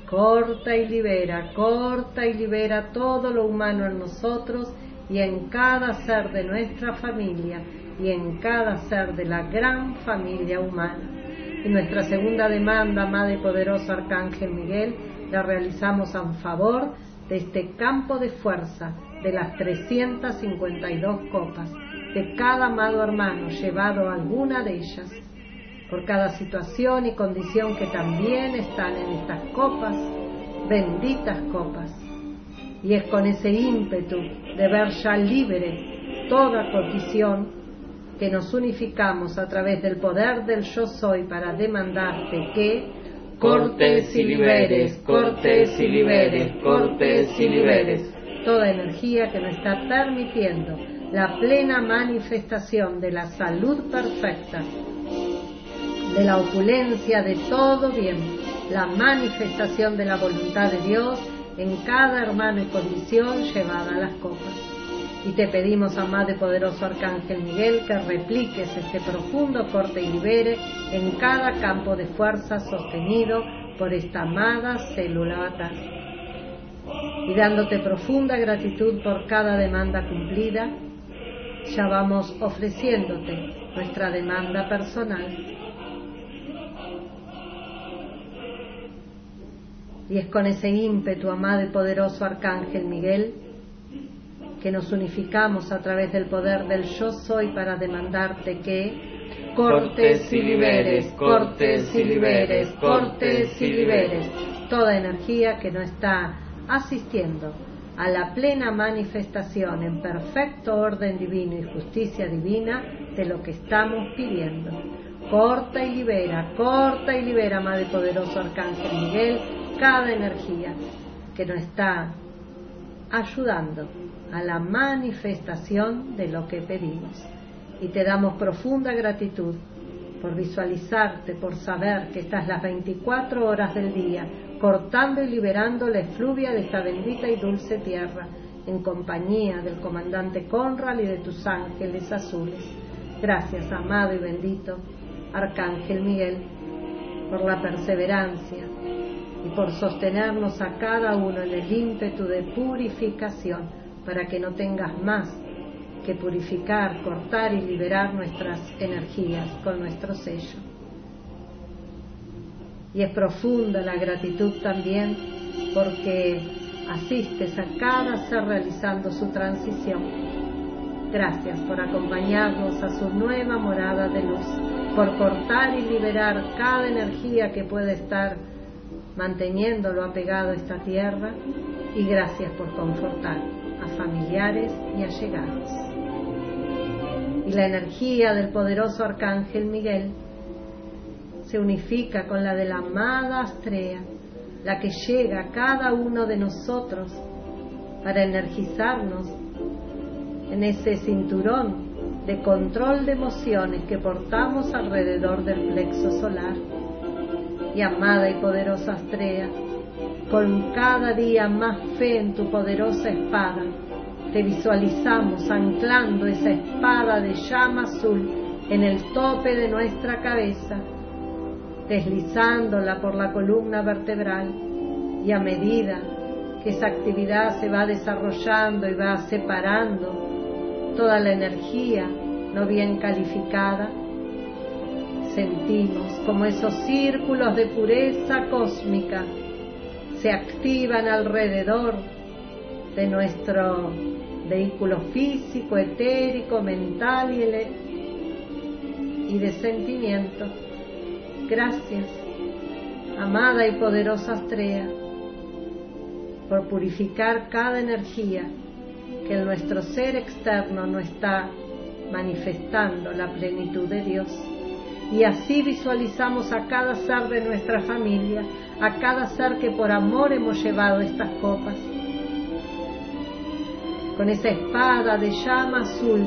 Corta 0.08 0.74
y 0.74 0.88
libera, 0.88 1.52
corta 1.52 2.24
y 2.24 2.32
libera 2.32 2.90
todo 2.94 3.30
lo 3.30 3.44
humano 3.44 3.84
en 3.84 3.98
nosotros 3.98 4.74
y 5.12 5.18
en 5.18 5.50
cada 5.50 5.92
ser 6.06 6.32
de 6.32 6.42
nuestra 6.42 6.94
familia 6.94 7.60
y 8.00 8.10
en 8.10 8.38
cada 8.38 8.78
ser 8.88 9.14
de 9.14 9.26
la 9.26 9.42
gran 9.42 9.96
familia 9.96 10.58
humana. 10.58 11.04
Y 11.64 11.68
nuestra 11.68 12.02
segunda 12.04 12.48
demanda, 12.48 13.02
amado 13.02 13.30
y 13.30 13.36
poderoso 13.36 13.92
Arcángel 13.92 14.54
Miguel, 14.54 14.94
la 15.30 15.42
realizamos 15.42 16.14
en 16.14 16.34
favor 16.36 16.94
de 17.28 17.36
este 17.36 17.72
campo 17.76 18.18
de 18.18 18.30
fuerza 18.30 18.94
de 19.22 19.32
las 19.32 19.54
352 19.58 21.20
copas, 21.30 21.70
de 22.14 22.34
cada 22.34 22.66
amado 22.66 23.04
hermano 23.04 23.50
llevado 23.50 24.08
a 24.08 24.14
alguna 24.14 24.64
de 24.64 24.76
ellas, 24.76 25.12
por 25.90 26.06
cada 26.06 26.30
situación 26.30 27.04
y 27.04 27.14
condición 27.14 27.76
que 27.76 27.86
también 27.88 28.54
están 28.54 28.96
en 28.96 29.10
estas 29.18 29.42
copas, 29.50 29.94
benditas 30.70 31.38
copas. 31.52 32.11
Y 32.82 32.94
es 32.94 33.04
con 33.04 33.26
ese 33.26 33.50
ímpetu 33.50 34.16
de 34.56 34.68
ver 34.68 34.90
ya 35.02 35.16
libre 35.16 36.26
toda 36.28 36.70
condición 36.72 37.62
que 38.18 38.30
nos 38.30 38.52
unificamos 38.54 39.38
a 39.38 39.48
través 39.48 39.82
del 39.82 39.96
poder 39.96 40.44
del 40.44 40.62
yo 40.62 40.86
soy 40.86 41.24
para 41.24 41.54
demandarte 41.54 42.52
que 42.54 42.84
cortes 43.38 44.14
y 44.14 44.22
liberes, 44.22 44.96
cortes 45.04 45.80
y 45.80 45.88
liberes, 45.88 46.52
cortes 46.62 47.40
y 47.40 47.48
liberes. 47.48 48.14
toda 48.44 48.70
energía 48.70 49.30
que 49.30 49.40
nos 49.40 49.56
está 49.56 49.88
permitiendo 49.88 50.76
la 51.12 51.38
plena 51.38 51.80
manifestación 51.80 53.00
de 53.00 53.10
la 53.12 53.26
salud 53.26 53.90
perfecta, 53.90 54.62
de 56.16 56.24
la 56.24 56.38
opulencia 56.38 57.22
de 57.22 57.36
todo 57.50 57.90
bien, 57.90 58.18
la 58.70 58.86
manifestación 58.86 59.96
de 59.96 60.04
la 60.04 60.16
voluntad 60.16 60.72
de 60.72 60.88
Dios 60.88 61.20
en 61.56 61.76
cada 61.84 62.22
hermano 62.22 62.62
y 62.62 62.66
condición 62.66 63.42
llevada 63.44 63.96
a 63.96 64.00
las 64.00 64.14
copas. 64.14 64.72
Y 65.24 65.32
te 65.32 65.46
pedimos, 65.48 65.96
amado 65.96 66.32
y 66.32 66.34
poderoso 66.34 66.84
Arcángel 66.84 67.42
Miguel, 67.42 67.82
que 67.86 67.96
repliques 67.98 68.76
este 68.76 69.00
profundo 69.00 69.68
corte 69.70 70.02
y 70.02 70.12
libere 70.12 70.56
en 70.90 71.12
cada 71.12 71.52
campo 71.60 71.94
de 71.94 72.06
fuerza 72.06 72.58
sostenido 72.58 73.44
por 73.78 73.92
esta 73.92 74.22
amada 74.22 74.78
célula 74.94 75.38
batal. 75.38 75.72
Y 77.28 77.34
dándote 77.34 77.78
profunda 77.78 78.36
gratitud 78.36 79.00
por 79.02 79.26
cada 79.26 79.56
demanda 79.56 80.08
cumplida, 80.08 80.68
ya 81.76 81.86
vamos 81.86 82.36
ofreciéndote 82.40 83.70
nuestra 83.76 84.10
demanda 84.10 84.68
personal. 84.68 85.26
Y 90.12 90.18
es 90.18 90.26
con 90.26 90.44
ese 90.44 90.68
ímpetu, 90.68 91.30
amado 91.30 91.62
y 91.62 91.70
poderoso 91.70 92.26
Arcángel 92.26 92.84
Miguel, 92.84 93.32
que 94.62 94.70
nos 94.70 94.92
unificamos 94.92 95.72
a 95.72 95.80
través 95.80 96.12
del 96.12 96.26
poder 96.26 96.68
del 96.68 96.82
yo 96.82 97.12
soy 97.12 97.48
para 97.54 97.76
demandarte 97.76 98.58
que 98.58 99.54
cortes 99.56 100.30
y 100.30 100.42
liberes, 100.42 101.06
cortes 101.14 101.94
y 101.94 102.04
liberes, 102.04 102.68
cortes 102.74 103.58
y 103.62 103.66
liberes 103.68 104.30
toda 104.68 104.98
energía 104.98 105.58
que 105.58 105.70
no 105.70 105.80
está 105.80 106.38
asistiendo 106.68 107.54
a 107.96 108.10
la 108.10 108.34
plena 108.34 108.70
manifestación 108.70 109.82
en 109.82 110.02
perfecto 110.02 110.74
orden 110.74 111.16
divino 111.16 111.56
y 111.56 111.72
justicia 111.72 112.26
divina 112.26 112.84
de 113.16 113.24
lo 113.24 113.42
que 113.42 113.52
estamos 113.52 114.14
pidiendo. 114.14 114.72
Corta 115.30 115.82
y 115.82 115.94
libera, 115.94 116.52
corta 116.54 117.16
y 117.16 117.24
libera, 117.24 117.60
Madre 117.60 117.86
Poderoso 117.86 118.40
Arcángel 118.40 118.92
Miguel, 118.92 119.61
cada 119.78 120.10
energía 120.12 120.74
que 121.34 121.46
no 121.46 121.54
está 121.54 122.12
ayudando 123.10 123.88
a 124.32 124.42
la 124.42 124.58
manifestación 124.58 126.16
de 126.16 126.28
lo 126.28 126.48
que 126.48 126.62
pedimos. 126.62 127.22
Y 127.80 127.88
te 127.88 128.04
damos 128.04 128.34
profunda 128.34 128.92
gratitud 128.92 129.54
por 130.20 130.34
visualizarte, 130.34 131.34
por 131.34 131.56
saber 131.56 132.08
que 132.12 132.20
estás 132.20 132.46
las 132.46 132.62
24 132.62 133.46
horas 133.46 133.74
del 133.74 133.92
día 133.92 134.26
cortando 134.60 135.20
y 135.22 135.26
liberando 135.26 135.88
la 135.88 135.98
efluvia 135.98 136.52
de 136.52 136.60
esta 136.60 136.80
bendita 136.80 137.28
y 137.28 137.34
dulce 137.34 137.78
tierra, 137.78 138.28
en 138.64 138.80
compañía 138.80 139.56
del 139.58 139.80
comandante 139.80 140.46
Conral 140.46 141.00
y 141.00 141.06
de 141.06 141.16
tus 141.16 141.44
ángeles 141.44 142.12
azules. 142.12 142.64
Gracias, 143.20 143.70
amado 143.72 144.14
y 144.14 144.18
bendito 144.18 144.78
Arcángel 145.32 146.02
Miguel, 146.02 146.38
por 147.32 147.46
la 147.46 147.62
perseverancia 147.62 148.66
y 149.46 149.48
por 149.56 149.72
sostenernos 149.72 150.60
a 150.60 150.76
cada 150.76 151.16
uno 151.16 151.40
en 151.40 151.50
el 151.50 151.72
ímpetu 151.72 152.24
de 152.24 152.42
purificación 152.42 153.70
para 154.04 154.26
que 154.26 154.38
no 154.38 154.50
tengas 154.52 155.02
más 155.02 155.34
que 156.04 156.14
purificar, 156.14 157.02
cortar 157.02 157.54
y 157.54 157.62
liberar 157.62 158.12
nuestras 158.12 158.60
energías 158.78 159.48
con 159.64 159.80
nuestro 159.80 160.14
sello. 160.14 160.58
Y 162.92 163.00
es 163.00 163.10
profunda 163.12 163.80
la 163.80 163.96
gratitud 163.96 164.52
también 164.62 165.16
porque 165.72 166.38
asistes 166.90 167.58
a 167.58 167.64
cada 167.78 168.28
ser 168.28 168.44
realizando 168.44 169.10
su 169.10 169.32
transición. 169.32 170.31
Gracias 171.12 171.60
por 171.68 171.78
acompañarnos 171.78 172.82
a 172.82 172.88
su 172.98 173.10
nueva 173.10 173.58
morada 173.58 174.08
de 174.08 174.22
luz, 174.22 174.46
por 174.96 175.18
cortar 175.18 175.78
y 175.78 175.82
liberar 175.82 176.42
cada 176.56 176.88
energía 176.88 177.52
que 177.52 177.64
puede 177.64 177.92
estar 177.92 178.38
manteniéndolo 179.14 180.04
apegado 180.04 180.52
a 180.52 180.54
esta 180.54 180.78
tierra 180.84 181.32
y 181.94 182.06
gracias 182.06 182.50
por 182.52 182.74
confortar 182.74 183.36
a 183.82 183.88
familiares 183.88 184.72
y 184.96 185.02
allegados. 185.02 185.70
Y 187.46 187.52
la 187.52 187.66
energía 187.66 188.32
del 188.32 188.48
poderoso 188.48 189.04
arcángel 189.04 189.66
Miguel 189.66 190.12
se 191.42 191.58
unifica 191.58 192.26
con 192.26 192.42
la 192.42 192.54
de 192.54 192.64
la 192.64 192.76
amada 192.76 193.40
Astrea, 193.40 194.00
la 194.64 194.80
que 194.80 194.88
llega 195.06 195.40
a 195.40 195.48
cada 195.50 195.92
uno 195.92 196.24
de 196.24 196.38
nosotros 196.38 197.12
para 198.02 198.24
energizarnos 198.24 199.41
en 200.52 200.64
ese 200.64 200.96
cinturón 200.98 202.26
de 202.26 202.42
control 202.42 203.06
de 203.06 203.12
emociones 203.12 203.84
que 203.88 203.96
portamos 203.96 204.72
alrededor 204.74 205.42
del 205.44 205.72
plexo 205.72 206.10
solar. 206.20 206.54
Y 207.74 207.80
amada 207.80 208.28
y 208.28 208.34
poderosa 208.34 208.92
Astrea, 208.92 209.48
con 210.30 210.72
cada 210.74 211.14
día 211.14 211.48
más 211.48 211.78
fe 211.98 212.18
en 212.18 212.34
tu 212.34 212.50
poderosa 212.50 213.08
espada, 213.08 213.62
te 214.30 214.42
visualizamos 214.42 215.50
anclando 215.50 216.26
esa 216.26 216.50
espada 216.50 217.20
de 217.20 217.32
llama 217.32 217.84
azul 217.84 218.30
en 218.68 218.82
el 218.82 219.02
tope 219.14 219.56
de 219.56 219.68
nuestra 219.68 220.20
cabeza, 220.20 220.76
deslizándola 221.88 223.00
por 223.00 223.14
la 223.14 223.32
columna 223.32 223.80
vertebral 223.80 224.52
y 225.24 225.32
a 225.32 225.38
medida 225.38 225.98
que 226.62 226.70
esa 226.70 226.88
actividad 226.88 227.58
se 227.58 227.70
va 227.70 227.86
desarrollando 227.86 228.86
y 228.86 228.94
va 228.94 229.16
separando 229.28 230.31
toda 230.96 231.20
la 231.20 231.32
energía 231.32 232.06
no 232.54 232.66
bien 232.66 232.98
calificada, 232.98 233.90
sentimos 235.34 236.12
como 236.26 236.44
esos 236.44 236.74
círculos 236.84 237.56
de 237.56 237.66
pureza 237.66 238.46
cósmica 238.50 239.24
se 240.20 240.30
activan 240.30 241.08
alrededor 241.08 241.94
de 242.94 243.06
nuestro 243.08 243.90
vehículo 244.48 245.00
físico, 245.12 245.76
etérico, 245.76 246.62
mental 246.62 247.32
y, 249.28 249.38
de 249.38 249.52
sentimiento. 249.52 250.46
Gracias, 251.48 252.04
amada 253.18 253.66
y 253.66 253.72
poderosa 253.72 254.34
Astrea, 254.34 254.88
por 256.48 256.68
purificar 256.68 257.48
cada 257.48 257.80
energía 257.80 258.44
que 259.26 259.34
en 259.34 259.44
nuestro 259.44 259.82
ser 259.82 260.16
externo 260.16 260.86
no 260.86 260.98
está 260.98 261.48
manifestando 262.10 263.12
la 263.12 263.28
plenitud 263.32 263.88
de 263.88 264.02
Dios. 264.02 264.28
Y 265.12 265.24
así 265.24 265.62
visualizamos 265.62 266.52
a 266.52 266.66
cada 266.66 266.94
ser 266.94 267.28
de 267.28 267.42
nuestra 267.42 267.80
familia, 267.82 268.42
a 268.80 268.94
cada 268.96 269.26
ser 269.28 269.58
que 269.58 269.70
por 269.70 269.90
amor 269.90 270.32
hemos 270.32 270.62
llevado 270.62 271.00
estas 271.00 271.30
copas. 271.40 271.76
Con 274.16 274.28
esa 274.28 274.48
espada 274.48 275.16
de 275.18 275.30
llama 275.30 275.80
azul 275.82 276.20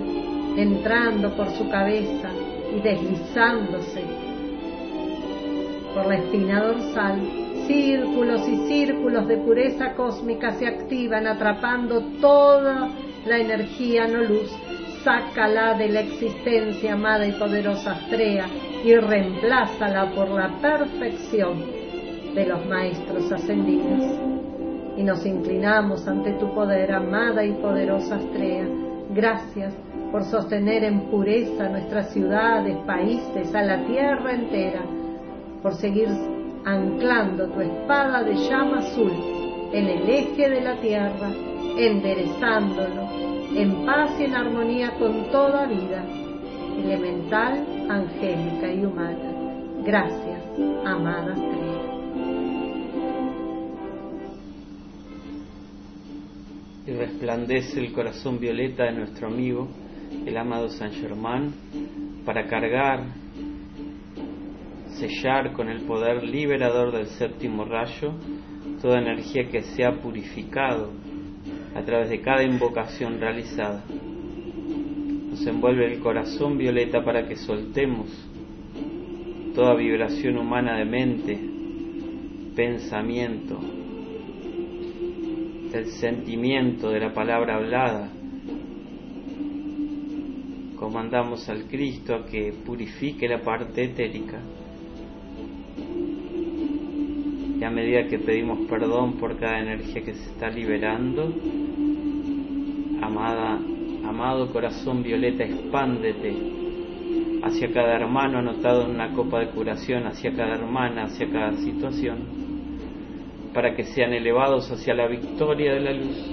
entrando 0.57 1.36
por 1.36 1.49
su 1.51 1.69
cabeza 1.69 2.29
y 2.75 2.79
deslizándose 2.81 4.03
por 5.93 6.07
la 6.07 6.15
espina 6.15 6.61
dorsal, 6.61 7.44
círculos 7.68 8.47
y 8.47 8.68
círculos 8.68 9.28
de 9.28 9.38
pureza 9.38 9.93
cósmica 9.93 10.53
se 10.53 10.68
activan 10.68 11.28
atrapando 11.28 12.01
toda 12.22 12.89
la 13.26 13.38
energía 13.38 14.07
no 14.07 14.24
luz. 14.24 14.51
Sácala 15.03 15.76
de 15.76 15.89
la 15.89 15.99
existencia, 15.99 16.93
amada 16.93 17.28
y 17.28 17.34
poderosa 17.34 17.91
Astrea, 17.91 18.47
y 18.84 18.95
reemplázala 18.95 20.11
por 20.16 20.30
la 20.30 20.49
perfección 20.59 21.63
de 22.34 22.45
los 22.47 22.66
maestros 22.66 23.32
ascendidos. 23.32 24.20
Y 24.97 25.03
nos 25.03 25.26
inclinamos 25.26 26.07
ante 26.07 26.32
tu 26.34 26.53
poder, 26.55 26.91
amada 26.91 27.45
y 27.45 27.51
poderosa 27.53 28.16
Astrea. 28.16 28.68
Gracias 29.13 29.74
por 30.11 30.24
sostener 30.24 30.84
en 30.84 31.01
pureza 31.11 31.70
nuestras 31.70 32.11
ciudades, 32.11 32.76
países, 32.88 33.53
a 33.53 33.61
la 33.61 33.86
tierra 33.86 34.34
entera, 34.34 34.82
por 35.61 35.76
seguir 35.76 36.07
anclando 36.66 37.47
tu 37.49 37.61
espada 37.61 38.24
de 38.24 38.34
llama 38.34 38.80
azul 38.80 39.11
en 39.72 39.88
el 39.88 40.09
eje 40.09 40.49
de 40.49 40.61
la 40.61 40.76
tierra, 40.82 41.32
enderezándolo 41.78 43.07
en 43.55 43.86
paz 43.86 44.11
y 44.20 44.24
en 44.24 44.36
armonía 44.36 44.91
con 44.97 45.30
toda 45.32 45.68
vida, 45.68 46.03
elemental, 46.84 47.66
angélica 47.89 48.74
y 48.74 48.84
humana. 48.84 49.32
Gracias, 49.86 50.41
amada 50.84 51.34
Estrella. 51.34 51.86
Y 56.88 56.91
resplandece 56.91 57.80
el 57.80 57.93
corazón 57.93 58.39
violeta 58.39 58.86
de 58.86 58.91
nuestro 58.93 59.28
amigo, 59.28 59.68
el 60.26 60.38
amado 60.38 60.70
San 60.70 60.91
Germán, 60.91 61.53
para 62.26 62.47
cargar 62.47 63.24
sellar 64.95 65.53
con 65.53 65.69
el 65.69 65.81
poder 65.81 66.23
liberador 66.23 66.91
del 66.91 67.07
séptimo 67.07 67.65
rayo 67.65 68.13
toda 68.81 68.99
energía 68.99 69.47
que 69.47 69.63
se 69.63 69.83
ha 69.83 69.99
purificado 70.01 70.91
a 71.75 71.81
través 71.81 72.09
de 72.09 72.21
cada 72.21 72.43
invocación 72.43 73.19
realizada. 73.19 73.83
Nos 75.29 75.45
envuelve 75.45 75.91
el 75.91 75.99
corazón 75.99 76.57
violeta 76.57 77.03
para 77.03 77.27
que 77.27 77.35
soltemos 77.35 78.09
toda 79.53 79.75
vibración 79.75 80.37
humana 80.37 80.77
de 80.77 80.85
mente, 80.85 81.39
pensamiento, 82.55 83.59
del 85.71 85.87
sentimiento 85.87 86.89
de 86.89 86.99
la 86.99 87.13
palabra 87.13 87.55
hablada. 87.55 88.09
Comandamos 90.77 91.49
al 91.49 91.65
Cristo 91.65 92.15
a 92.15 92.25
que 92.25 92.53
purifique 92.65 93.27
la 93.27 93.41
parte 93.41 93.83
etérica 93.83 94.39
y 97.60 97.64
a 97.64 97.70
medida 97.70 98.08
que 98.08 98.20
pedimos 98.20 98.68
perdón 98.70 99.14
por 99.14 99.38
cada 99.38 99.60
energía 99.60 100.03
que 100.03 100.14
se 100.14 100.32
está 100.32 100.49
liberando, 100.49 101.34
amada, 103.01 103.60
amado 104.06 104.51
corazón 104.51 105.01
violeta, 105.01 105.45
expándete 105.45 106.34
hacia 107.43 107.72
cada 107.72 107.95
hermano 107.95 108.39
anotado 108.39 108.84
en 108.84 108.91
una 108.91 109.14
copa 109.14 109.39
de 109.39 109.47
curación, 109.47 110.06
hacia 110.06 110.34
cada 110.34 110.56
hermana, 110.56 111.03
hacia 111.03 111.30
cada 111.30 111.53
situación, 111.53 112.18
para 113.53 113.74
que 113.74 113.84
sean 113.84 114.12
elevados 114.14 114.70
hacia 114.72 114.93
la 114.93 115.08
victoria 115.08 115.76
de 115.76 115.80
la 115.80 115.93
luz. 115.93 116.32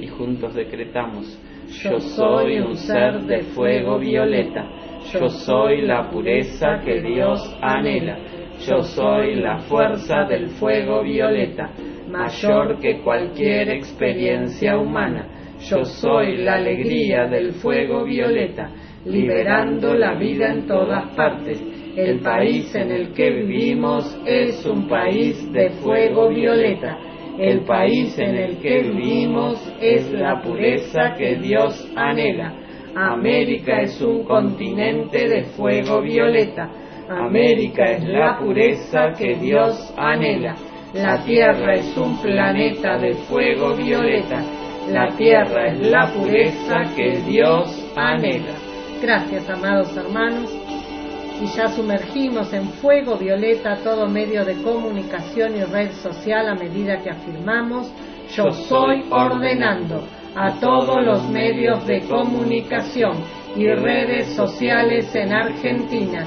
Y 0.00 0.06
juntos 0.06 0.54
decretamos, 0.54 1.40
yo 1.82 1.98
soy 1.98 2.60
un 2.60 2.76
ser 2.76 3.22
de 3.22 3.42
fuego 3.42 3.98
violeta, 3.98 4.68
yo 5.12 5.28
soy 5.28 5.82
la 5.82 6.08
pureza 6.10 6.80
que 6.84 7.00
Dios 7.00 7.40
anhela 7.60 8.18
yo 8.66 8.82
soy 8.82 9.36
la 9.36 9.58
fuerza 9.60 10.24
del 10.24 10.48
fuego 10.50 11.02
violeta, 11.02 11.70
mayor 12.08 12.78
que 12.78 13.00
cualquier 13.00 13.70
experiencia 13.70 14.78
humana. 14.78 15.26
Yo 15.68 15.84
soy 15.84 16.38
la 16.38 16.54
alegría 16.54 17.26
del 17.26 17.52
fuego 17.52 18.04
violeta, 18.04 18.70
liberando 19.04 19.94
la 19.94 20.14
vida 20.14 20.52
en 20.52 20.66
todas 20.66 21.14
partes. 21.14 21.60
El 21.96 22.20
país 22.20 22.74
en 22.74 22.90
el 22.90 23.12
que 23.12 23.30
vivimos 23.30 24.16
es 24.26 24.64
un 24.64 24.88
país 24.88 25.52
de 25.52 25.70
fuego 25.82 26.28
violeta. 26.28 26.98
El 27.38 27.64
país 27.64 28.16
en 28.18 28.36
el 28.36 28.58
que 28.58 28.82
vivimos 28.82 29.56
es 29.80 30.10
la 30.12 30.40
pureza 30.40 31.14
que 31.16 31.36
Dios 31.36 31.90
anhela. 31.96 32.54
América 32.94 33.80
es 33.80 34.00
un 34.02 34.24
continente 34.24 35.26
de 35.28 35.44
fuego 35.44 36.02
violeta 36.02 36.70
América 37.18 37.84
es 37.84 38.04
la 38.04 38.38
pureza 38.38 39.12
que 39.16 39.34
Dios 39.34 39.92
anhela. 39.96 40.54
La 40.94 41.22
Tierra 41.24 41.74
es 41.74 41.96
un 41.96 42.16
planeta 42.18 42.98
de 42.98 43.14
fuego 43.14 43.74
violeta. 43.74 44.42
La 44.88 45.08
Tierra 45.16 45.68
es 45.68 45.80
la 45.80 46.12
pureza 46.12 46.82
que 46.94 47.18
Dios 47.26 47.92
anhela. 47.96 48.54
Gracias, 49.00 49.48
amados 49.48 49.96
hermanos. 49.96 50.50
Y 51.40 51.46
ya 51.56 51.68
sumergimos 51.68 52.52
en 52.52 52.68
fuego 52.68 53.16
violeta 53.16 53.78
todo 53.82 54.06
medio 54.06 54.44
de 54.44 54.62
comunicación 54.62 55.56
y 55.56 55.64
red 55.64 55.92
social 55.92 56.48
a 56.48 56.54
medida 56.54 56.98
que 56.98 57.10
afirmamos, 57.10 57.92
yo 58.36 58.50
soy 58.52 59.02
ordenando 59.10 60.02
a 60.36 60.52
todos 60.60 61.04
los 61.04 61.28
medios 61.28 61.86
de 61.86 62.00
comunicación 62.02 63.16
y 63.56 63.66
redes 63.66 64.28
sociales 64.34 65.14
en 65.14 65.32
Argentina 65.32 66.26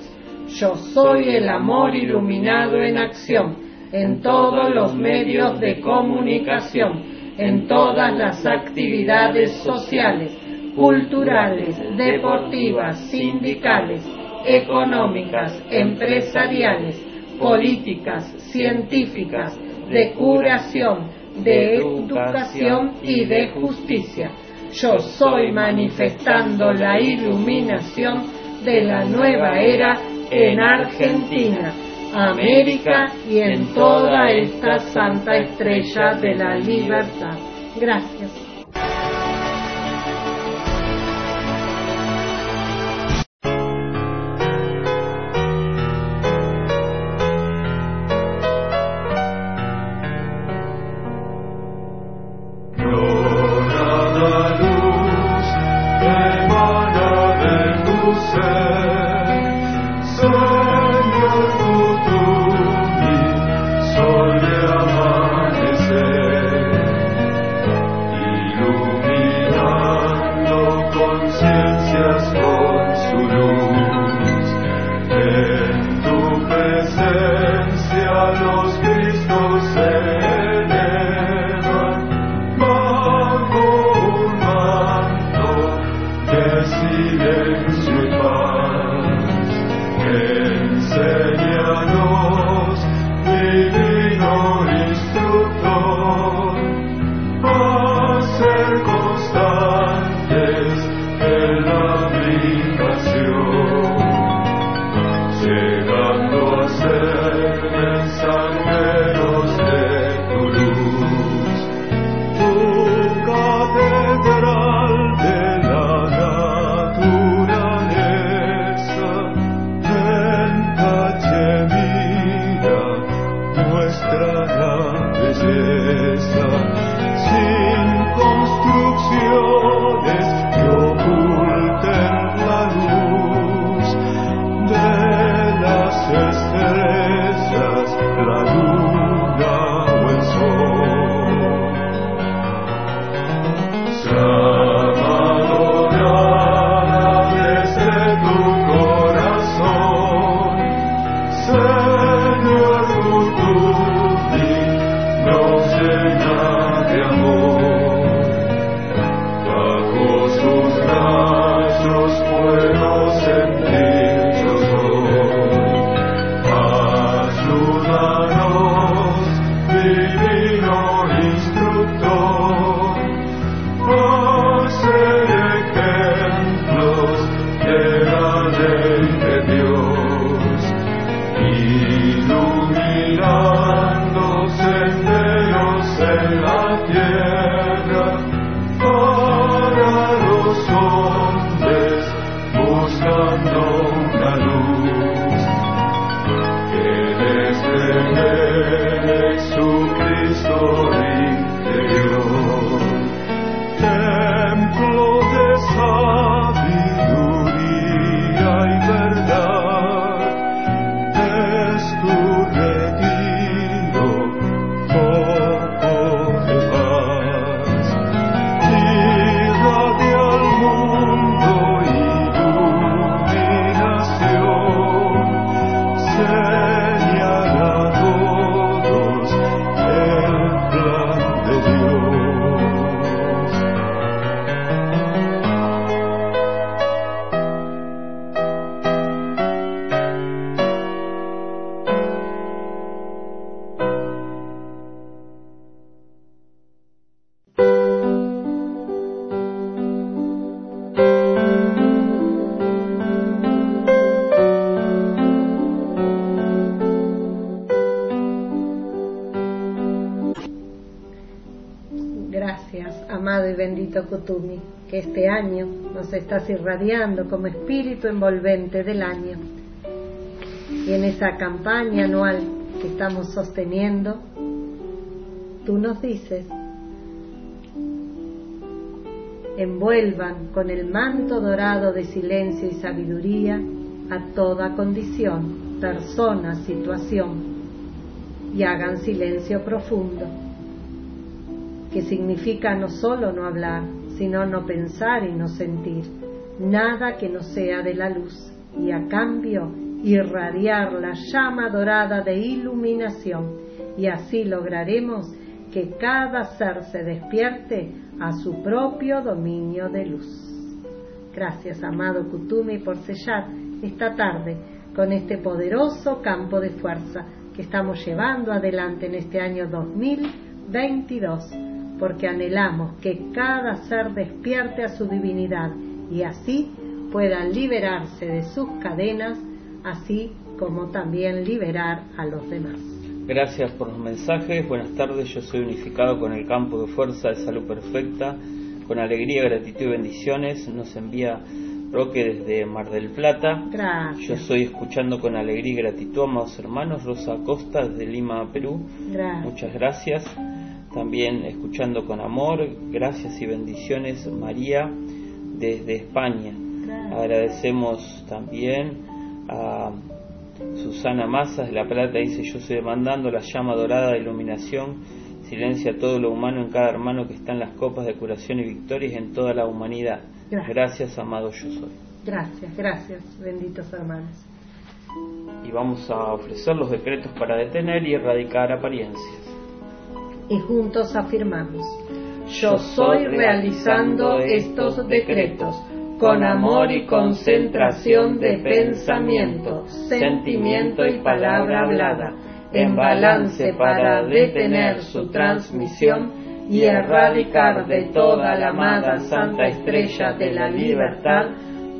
Yo 0.55 0.75
soy 0.75 1.29
el 1.29 1.47
amor 1.47 1.95
iluminado 1.95 2.81
en 2.81 2.97
acción 2.97 3.55
en 3.91 4.21
todos 4.21 4.73
los 4.73 4.95
medios 4.95 5.59
de 5.59 5.81
comunicación, 5.81 7.03
en 7.37 7.67
todas 7.67 8.13
las 8.17 8.45
actividades 8.45 9.51
sociales, 9.63 10.37
culturales, 10.75 11.77
deportivas, 11.97 12.99
sindicales, 13.09 14.01
económicas, 14.45 15.61
empresariales, 15.69 17.01
políticas, 17.39 18.25
científicas, 18.51 19.57
de 19.89 20.13
curación, 20.13 21.09
de 21.43 21.75
educación 21.75 22.93
y 23.03 23.25
de 23.25 23.49
justicia. 23.49 24.31
Yo 24.73 24.99
soy 24.99 25.51
manifestando 25.51 26.71
la 26.71 26.99
iluminación 26.99 28.23
de 28.63 28.83
la 28.83 29.03
nueva 29.03 29.59
era 29.59 29.99
en 30.31 30.59
Argentina, 30.59 31.73
América 32.13 33.07
y 33.29 33.39
en 33.39 33.73
toda 33.73 34.31
esta 34.31 34.79
santa 34.79 35.35
estrella 35.35 36.13
de 36.15 36.35
la 36.35 36.55
libertad. 36.55 37.37
Gracias. 37.75 38.40
Que 264.89 264.99
este 264.99 265.29
año 265.29 265.67
nos 265.93 266.11
estás 266.11 266.49
irradiando 266.49 267.29
como 267.29 267.47
espíritu 267.47 268.07
envolvente 268.07 268.83
del 268.83 269.03
año. 269.03 269.37
Y 270.69 270.91
en 270.91 271.03
esa 271.03 271.37
campaña 271.37 272.05
anual 272.05 272.39
que 272.81 272.87
estamos 272.87 273.31
sosteniendo, 273.33 274.19
tú 275.65 275.77
nos 275.77 276.01
dices, 276.01 276.45
envuelvan 279.57 280.47
con 280.53 280.69
el 280.69 280.89
manto 280.89 281.39
dorado 281.39 281.93
de 281.93 282.05
silencio 282.05 282.69
y 282.69 282.73
sabiduría 282.75 283.61
a 284.09 284.33
toda 284.33 284.75
condición, 284.75 285.77
persona, 285.79 286.55
situación, 286.65 287.51
y 288.55 288.63
hagan 288.63 288.97
silencio 288.97 289.63
profundo 289.63 290.50
que 291.91 292.01
significa 292.03 292.75
no 292.75 292.87
solo 292.87 293.33
no 293.33 293.45
hablar, 293.45 293.83
sino 294.17 294.45
no 294.45 294.65
pensar 294.65 295.23
y 295.23 295.33
no 295.33 295.47
sentir, 295.47 296.05
nada 296.59 297.17
que 297.17 297.27
no 297.27 297.41
sea 297.41 297.81
de 297.81 297.93
la 297.93 298.09
luz, 298.09 298.33
y 298.79 298.91
a 298.91 299.07
cambio 299.07 299.69
irradiar 300.03 300.93
la 300.93 301.13
llama 301.13 301.69
dorada 301.69 302.21
de 302.21 302.37
iluminación, 302.37 303.57
y 303.97 304.07
así 304.07 304.45
lograremos 304.45 305.27
que 305.73 305.95
cada 305.99 306.45
ser 306.57 306.83
se 306.85 307.03
despierte 307.03 307.91
a 308.19 308.31
su 308.33 308.61
propio 308.63 309.21
dominio 309.21 309.89
de 309.89 310.05
luz. 310.05 310.27
Gracias, 311.33 311.83
amado 311.83 312.27
Kutumi, 312.29 312.79
por 312.79 312.97
sellar 312.97 313.47
esta 313.81 314.15
tarde 314.15 314.57
con 314.95 315.11
este 315.11 315.37
poderoso 315.37 316.21
campo 316.21 316.59
de 316.59 316.71
fuerza 316.71 317.25
que 317.55 317.63
estamos 317.63 318.05
llevando 318.05 318.51
adelante 318.51 319.07
en 319.07 319.15
este 319.15 319.39
año 319.39 319.67
2022 319.69 321.70
porque 322.01 322.27
anhelamos 322.27 322.95
que 322.99 323.27
cada 323.31 323.75
ser 323.83 324.15
despierte 324.15 324.83
a 324.83 324.89
su 324.89 325.05
divinidad 325.05 325.69
y 326.11 326.23
así 326.23 326.71
puedan 327.11 327.53
liberarse 327.53 328.25
de 328.25 328.41
sus 328.41 328.67
cadenas, 328.81 329.37
así 329.83 330.31
como 330.57 330.87
también 330.87 331.43
liberar 331.43 332.01
a 332.17 332.25
los 332.25 332.49
demás. 332.49 332.79
Gracias 333.27 333.71
por 333.73 333.89
los 333.89 333.99
mensajes. 333.99 334.67
Buenas 334.67 334.95
tardes. 334.95 335.29
Yo 335.29 335.41
soy 335.41 335.59
unificado 335.59 336.19
con 336.19 336.33
el 336.33 336.47
campo 336.47 336.81
de 336.81 336.87
fuerza 336.87 337.29
de 337.29 337.35
salud 337.35 337.67
perfecta. 337.67 338.35
Con 338.87 338.97
alegría, 338.97 339.43
gratitud 339.43 339.81
y 339.81 339.89
bendiciones 339.89 340.67
nos 340.69 340.95
envía 340.95 341.39
Roque 341.91 342.33
desde 342.33 342.65
Mar 342.65 342.89
del 342.89 343.11
Plata. 343.11 343.63
Gracias. 343.71 344.27
Yo 344.27 344.33
estoy 344.33 344.63
escuchando 344.63 345.19
con 345.19 345.35
alegría 345.35 345.73
y 345.73 345.75
gratitud, 345.75 346.23
amados 346.23 346.57
hermanos, 346.57 347.03
Rosa 347.03 347.33
Acosta 347.33 347.87
desde 347.87 348.07
Lima, 348.07 348.51
Perú. 348.51 348.81
Gracias. 349.11 349.45
Muchas 349.45 349.73
gracias. 349.75 350.35
También 350.93 351.45
escuchando 351.45 352.05
con 352.05 352.19
amor, 352.19 352.67
gracias 352.91 353.41
y 353.41 353.45
bendiciones, 353.45 354.27
María 354.27 354.91
desde 355.57 355.95
España. 355.95 356.53
Agradecemos 357.13 358.25
también 358.27 358.97
a 359.47 359.91
Susana 360.75 361.27
Mazas 361.27 361.67
de 361.67 361.73
La 361.73 361.87
Plata, 361.87 362.17
dice, 362.19 362.43
yo 362.43 362.57
estoy 362.57 362.77
demandando 362.77 363.31
la 363.31 363.39
llama 363.39 363.75
dorada 363.75 364.11
de 364.11 364.19
iluminación, 364.19 364.97
silencia 365.43 365.97
todo 365.97 366.19
lo 366.19 366.31
humano 366.31 366.61
en 366.61 366.71
cada 366.71 366.89
hermano 366.89 367.27
que 367.27 367.35
está 367.35 367.53
en 367.53 367.59
las 367.59 367.73
copas 367.75 368.05
de 368.05 368.15
curación 368.15 368.59
y 368.59 368.63
victorias 368.63 369.13
en 369.13 369.33
toda 369.33 369.53
la 369.53 369.65
humanidad. 369.65 370.21
Gracias. 370.49 370.75
Gracias, 370.75 371.19
amado 371.19 371.51
yo 371.51 371.71
soy. 371.71 371.91
Gracias, 372.25 372.75
gracias, 372.75 373.23
benditos 373.39 373.91
hermanos. 373.93 374.45
Y 375.67 375.71
vamos 375.71 376.09
a 376.09 376.33
ofrecer 376.33 376.75
los 376.75 376.91
decretos 376.91 377.31
para 377.37 377.55
detener 377.57 378.05
y 378.05 378.13
erradicar 378.13 378.71
apariencias. 378.71 379.50
Y 380.51 380.59
juntos 380.59 381.15
afirmamos, 381.15 381.81
yo 382.59 382.77
soy 382.77 383.25
realizando 383.25 384.39
estos 384.39 385.07
decretos 385.07 385.81
con 386.19 386.43
amor 386.43 386.91
y 386.91 387.05
concentración 387.05 388.37
de 388.37 388.57
pensamiento, 388.57 389.87
sentimiento 390.09 391.05
y 391.05 391.19
palabra 391.19 391.85
hablada, 391.85 392.33
en 392.73 392.97
balance 392.97 393.73
para 393.77 394.23
detener 394.23 395.01
su 395.03 395.31
transmisión 395.31 396.33
y 396.69 396.81
erradicar 396.81 397.87
de 397.87 398.09
toda 398.13 398.53
la 398.55 398.71
amada 398.71 399.19
Santa 399.19 399.67
Estrella 399.67 400.33
de 400.33 400.51
la 400.51 400.69
Libertad 400.69 401.45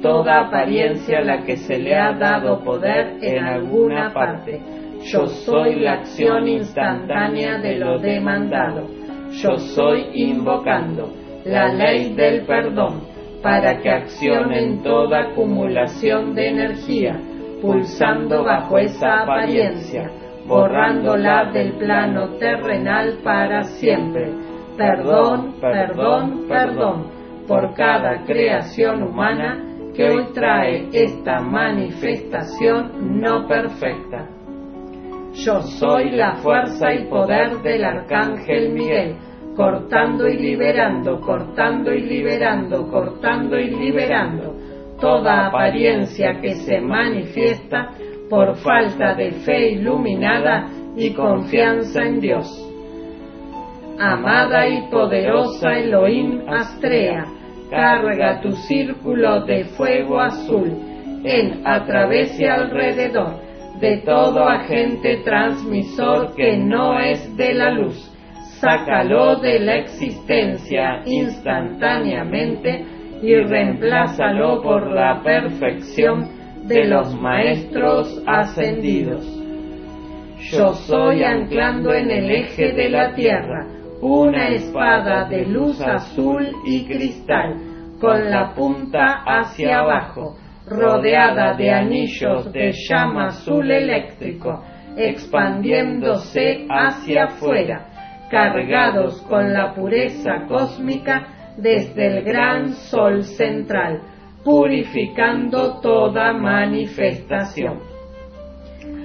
toda 0.01 0.47
apariencia 0.47 1.19
a 1.19 1.23
la 1.23 1.43
que 1.43 1.57
se 1.57 1.77
le 1.77 1.95
ha 1.95 2.11
dado 2.13 2.63
poder 2.63 3.17
en 3.21 3.43
alguna 3.43 4.11
parte. 4.13 4.59
Yo 5.03 5.25
soy 5.25 5.79
la 5.79 5.93
acción 5.93 6.47
instantánea 6.47 7.57
de 7.57 7.77
lo 7.77 7.97
demandado. 7.97 8.87
Yo 9.31 9.57
soy 9.57 10.05
invocando 10.13 11.11
la 11.43 11.73
ley 11.73 12.13
del 12.13 12.45
perdón 12.45 13.01
para 13.41 13.79
que 13.79 13.89
accione 13.89 14.59
en 14.63 14.83
toda 14.83 15.31
acumulación 15.31 16.35
de 16.35 16.49
energía, 16.49 17.19
pulsando 17.61 18.43
bajo 18.43 18.77
esa 18.77 19.23
apariencia, 19.23 20.11
borrándola 20.45 21.51
del 21.51 21.73
plano 21.73 22.37
terrenal 22.37 23.17
para 23.23 23.63
siempre. 23.63 24.31
Perdón, 24.77 25.55
perdón, 25.59 26.45
perdón 26.47 27.07
por 27.47 27.73
cada 27.73 28.23
creación 28.23 29.01
humana 29.01 29.65
que 29.95 30.09
hoy 30.09 30.25
trae 30.33 30.87
esta 30.93 31.41
manifestación 31.41 33.19
no 33.19 33.47
perfecta. 33.47 34.40
Yo 35.33 35.61
soy 35.61 36.11
la 36.11 36.35
fuerza 36.35 36.93
y 36.93 37.05
poder 37.05 37.61
del 37.61 37.85
Arcángel 37.85 38.73
Miguel, 38.73 39.15
cortando 39.55 40.27
y 40.27 40.37
liberando, 40.37 41.21
cortando 41.21 41.93
y 41.93 42.01
liberando, 42.01 42.87
cortando 42.91 43.57
y 43.57 43.69
liberando 43.69 44.53
toda 44.99 45.47
apariencia 45.47 46.39
que 46.41 46.55
se 46.55 46.81
manifiesta 46.81 47.91
por 48.29 48.55
falta 48.57 49.15
de 49.15 49.31
fe 49.31 49.71
iluminada 49.71 50.67
y 50.95 51.11
confianza 51.13 52.03
en 52.03 52.19
Dios. 52.19 52.47
Amada 53.99 54.67
y 54.67 54.89
poderosa 54.89 55.77
Elohim 55.77 56.41
Astrea, 56.47 57.25
carga 57.69 58.41
tu 58.41 58.51
círculo 58.51 59.45
de 59.45 59.63
fuego 59.63 60.19
azul 60.19 60.71
en, 61.23 61.65
a 61.65 61.85
través 61.85 62.37
y 62.39 62.45
alrededor 62.45 63.50
de 63.81 63.97
todo 63.97 64.47
agente 64.47 65.17
transmisor 65.25 66.35
que 66.35 66.55
no 66.55 66.99
es 66.99 67.35
de 67.35 67.53
la 67.55 67.71
luz. 67.71 68.09
Sácalo 68.59 69.37
de 69.37 69.59
la 69.59 69.75
existencia 69.77 71.01
instantáneamente 71.05 72.85
y 73.23 73.35
reemplázalo 73.35 74.61
por 74.61 74.91
la 74.91 75.21
perfección 75.23 76.29
de 76.67 76.85
los 76.85 77.19
maestros 77.19 78.21
ascendidos. 78.27 79.25
Yo 80.51 80.73
soy 80.73 81.23
anclando 81.23 81.91
en 81.93 82.11
el 82.11 82.29
eje 82.29 82.73
de 82.73 82.89
la 82.89 83.15
tierra 83.15 83.65
una 84.01 84.49
espada 84.49 85.27
de 85.27 85.45
luz 85.45 85.81
azul 85.81 86.47
y 86.65 86.85
cristal, 86.85 87.55
con 87.99 88.31
la 88.31 88.53
punta 88.55 89.23
hacia 89.25 89.79
abajo, 89.79 90.35
rodeada 90.71 91.53
de 91.53 91.69
anillos 91.69 92.51
de 92.51 92.71
llama 92.71 93.27
azul 93.27 93.69
eléctrico, 93.69 94.63
expandiéndose 94.95 96.65
hacia 96.69 97.25
afuera, 97.25 97.87
cargados 98.29 99.21
con 99.23 99.53
la 99.53 99.73
pureza 99.73 100.45
cósmica 100.47 101.27
desde 101.57 102.07
el 102.07 102.23
gran 102.23 102.73
sol 102.73 103.23
central, 103.23 104.01
purificando 104.43 105.79
toda 105.81 106.33
manifestación. 106.33 107.79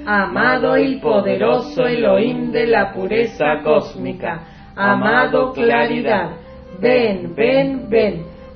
Amado 0.07 0.79
y 0.79 1.01
poderoso 1.01 1.85
Elohim 1.87 2.53
de 2.53 2.69
la 2.69 2.93
pureza 2.93 3.61
cósmica, 3.65 4.41
amado 4.77 5.53
claridad, 5.53 6.31
ven, 6.81 7.35
ven, 7.35 7.89
ven, 7.91 8.36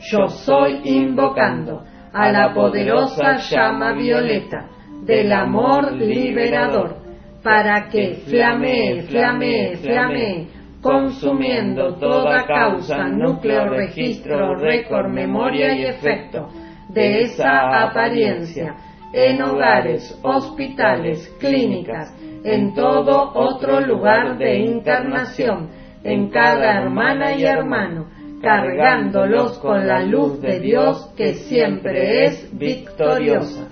Yo 0.00 0.28
soy 0.28 0.80
invocando 0.84 1.82
a 2.12 2.30
la 2.30 2.54
poderosa 2.54 3.36
llama 3.36 3.92
violeta 3.92 4.68
del 5.02 5.32
amor 5.32 5.92
liberador, 5.92 6.96
para 7.42 7.88
que 7.88 8.14
flamee, 8.26 9.02
flamee, 9.02 9.76
flamee, 9.76 10.48
consumiendo 10.80 11.94
toda 11.94 12.46
causa, 12.46 13.08
núcleo, 13.08 13.68
registro, 13.68 14.54
récord, 14.56 15.08
memoria 15.08 15.72
y 15.74 15.84
efecto 15.84 16.48
de 16.88 17.22
esa 17.22 17.82
apariencia 17.82 18.76
en 19.12 19.42
hogares, 19.42 20.18
hospitales, 20.22 21.34
clínicas, 21.40 22.14
en 22.44 22.74
todo 22.74 23.32
otro 23.34 23.80
lugar 23.80 24.38
de 24.38 24.64
encarnación, 24.64 25.70
en 26.04 26.28
cada 26.30 26.82
hermana 26.82 27.34
y 27.34 27.44
hermano, 27.44 28.06
cargándolos 28.42 29.58
con 29.58 29.86
la 29.86 30.02
luz 30.02 30.40
de 30.40 30.60
Dios 30.60 31.12
que 31.16 31.34
siempre 31.34 32.24
es 32.24 32.56
victoriosa. 32.56 33.68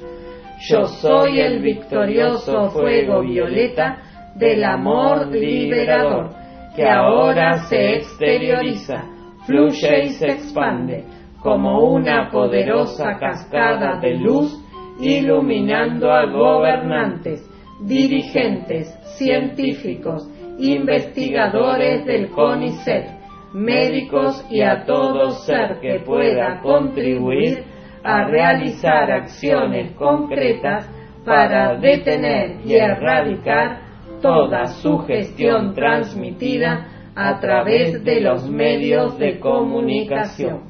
Yo 0.69 0.85
soy 0.87 1.41
el 1.41 1.61
victorioso 1.61 2.71
fuego 2.71 3.21
violeta 3.21 3.99
del 4.35 4.65
amor 4.65 5.29
liberador, 5.29 6.31
que 6.75 6.87
ahora 6.89 7.59
se 7.69 7.97
exterioriza, 7.97 9.05
fluye 9.47 10.05
y 10.05 10.09
se 10.11 10.27
expande 10.29 11.05
como 11.43 11.93
una 11.93 12.31
poderosa 12.31 13.19
cascada 13.19 14.01
de 14.01 14.15
luz, 14.15 14.53
iluminando 15.01 16.11
a 16.11 16.27
gobernantes, 16.27 17.49
dirigentes, 17.83 18.89
científicos, 19.17 20.29
investigadores 20.59 22.05
del 22.07 22.31
CONICET, 22.31 23.16
médicos 23.53 24.45
y 24.51 24.61
a 24.61 24.85
todo 24.85 25.31
ser 25.31 25.81
que 25.81 26.01
pueda 26.01 26.61
contribuir 26.61 27.65
a 28.03 28.25
realizar 28.25 29.11
acciones 29.11 29.93
concretas 29.93 30.89
para 31.25 31.77
detener 31.77 32.59
y 32.65 32.75
erradicar 32.75 33.81
toda 34.23 34.67
sugestión 34.67 35.75
transmitida 35.75 36.87
a 37.15 37.41
través 37.41 38.05
de 38.05 38.21
los 38.21 38.49
medios 38.49 39.19
de 39.19 39.41
comunicación. 39.41 40.65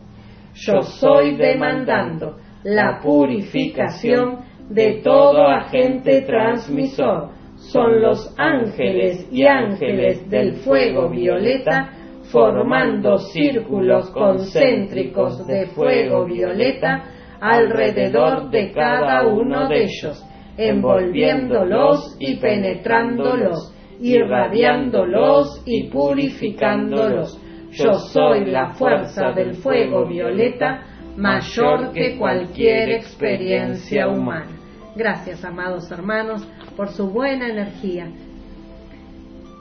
Yo 0.55 0.83
soy 0.83 1.37
demandando 1.37 2.39
la 2.63 3.01
purificación 3.01 4.39
de 4.71 5.01
todo 5.03 5.49
agente 5.49 6.23
transmisor. 6.23 7.31
Son 7.57 8.01
los 8.01 8.35
ángeles 8.39 9.29
y 9.31 9.47
ángeles 9.47 10.29
del 10.31 10.55
fuego 10.57 11.09
violeta 11.09 11.91
formando 12.31 13.19
círculos 13.19 14.11
concéntricos 14.11 15.47
de 15.47 15.67
fuego 15.67 16.25
violeta 16.25 17.05
alrededor 17.41 18.51
de 18.51 18.73
cada 18.73 19.27
uno 19.27 19.69
de 19.69 19.85
ellos, 19.85 20.25
envolviéndolos 20.57 22.17
y 22.19 22.37
penetrándolos, 22.37 23.75
irradiándolos 24.01 25.63
y 25.67 25.85
purificándolos. 25.89 27.41
Yo 27.73 27.95
soy 27.95 28.47
la 28.47 28.71
fuerza 28.71 29.33
del 29.33 29.55
fuego 29.55 30.07
violeta 30.07 30.83
mayor 31.17 31.93
que 31.93 32.17
cualquier 32.17 32.91
experiencia 32.91 34.09
humana. 34.09 34.57
Gracias, 34.95 35.45
amados 35.45 35.91
hermanos, 35.91 36.47
por 36.75 36.89
su 36.89 37.11
buena 37.11 37.49
energía, 37.49 38.09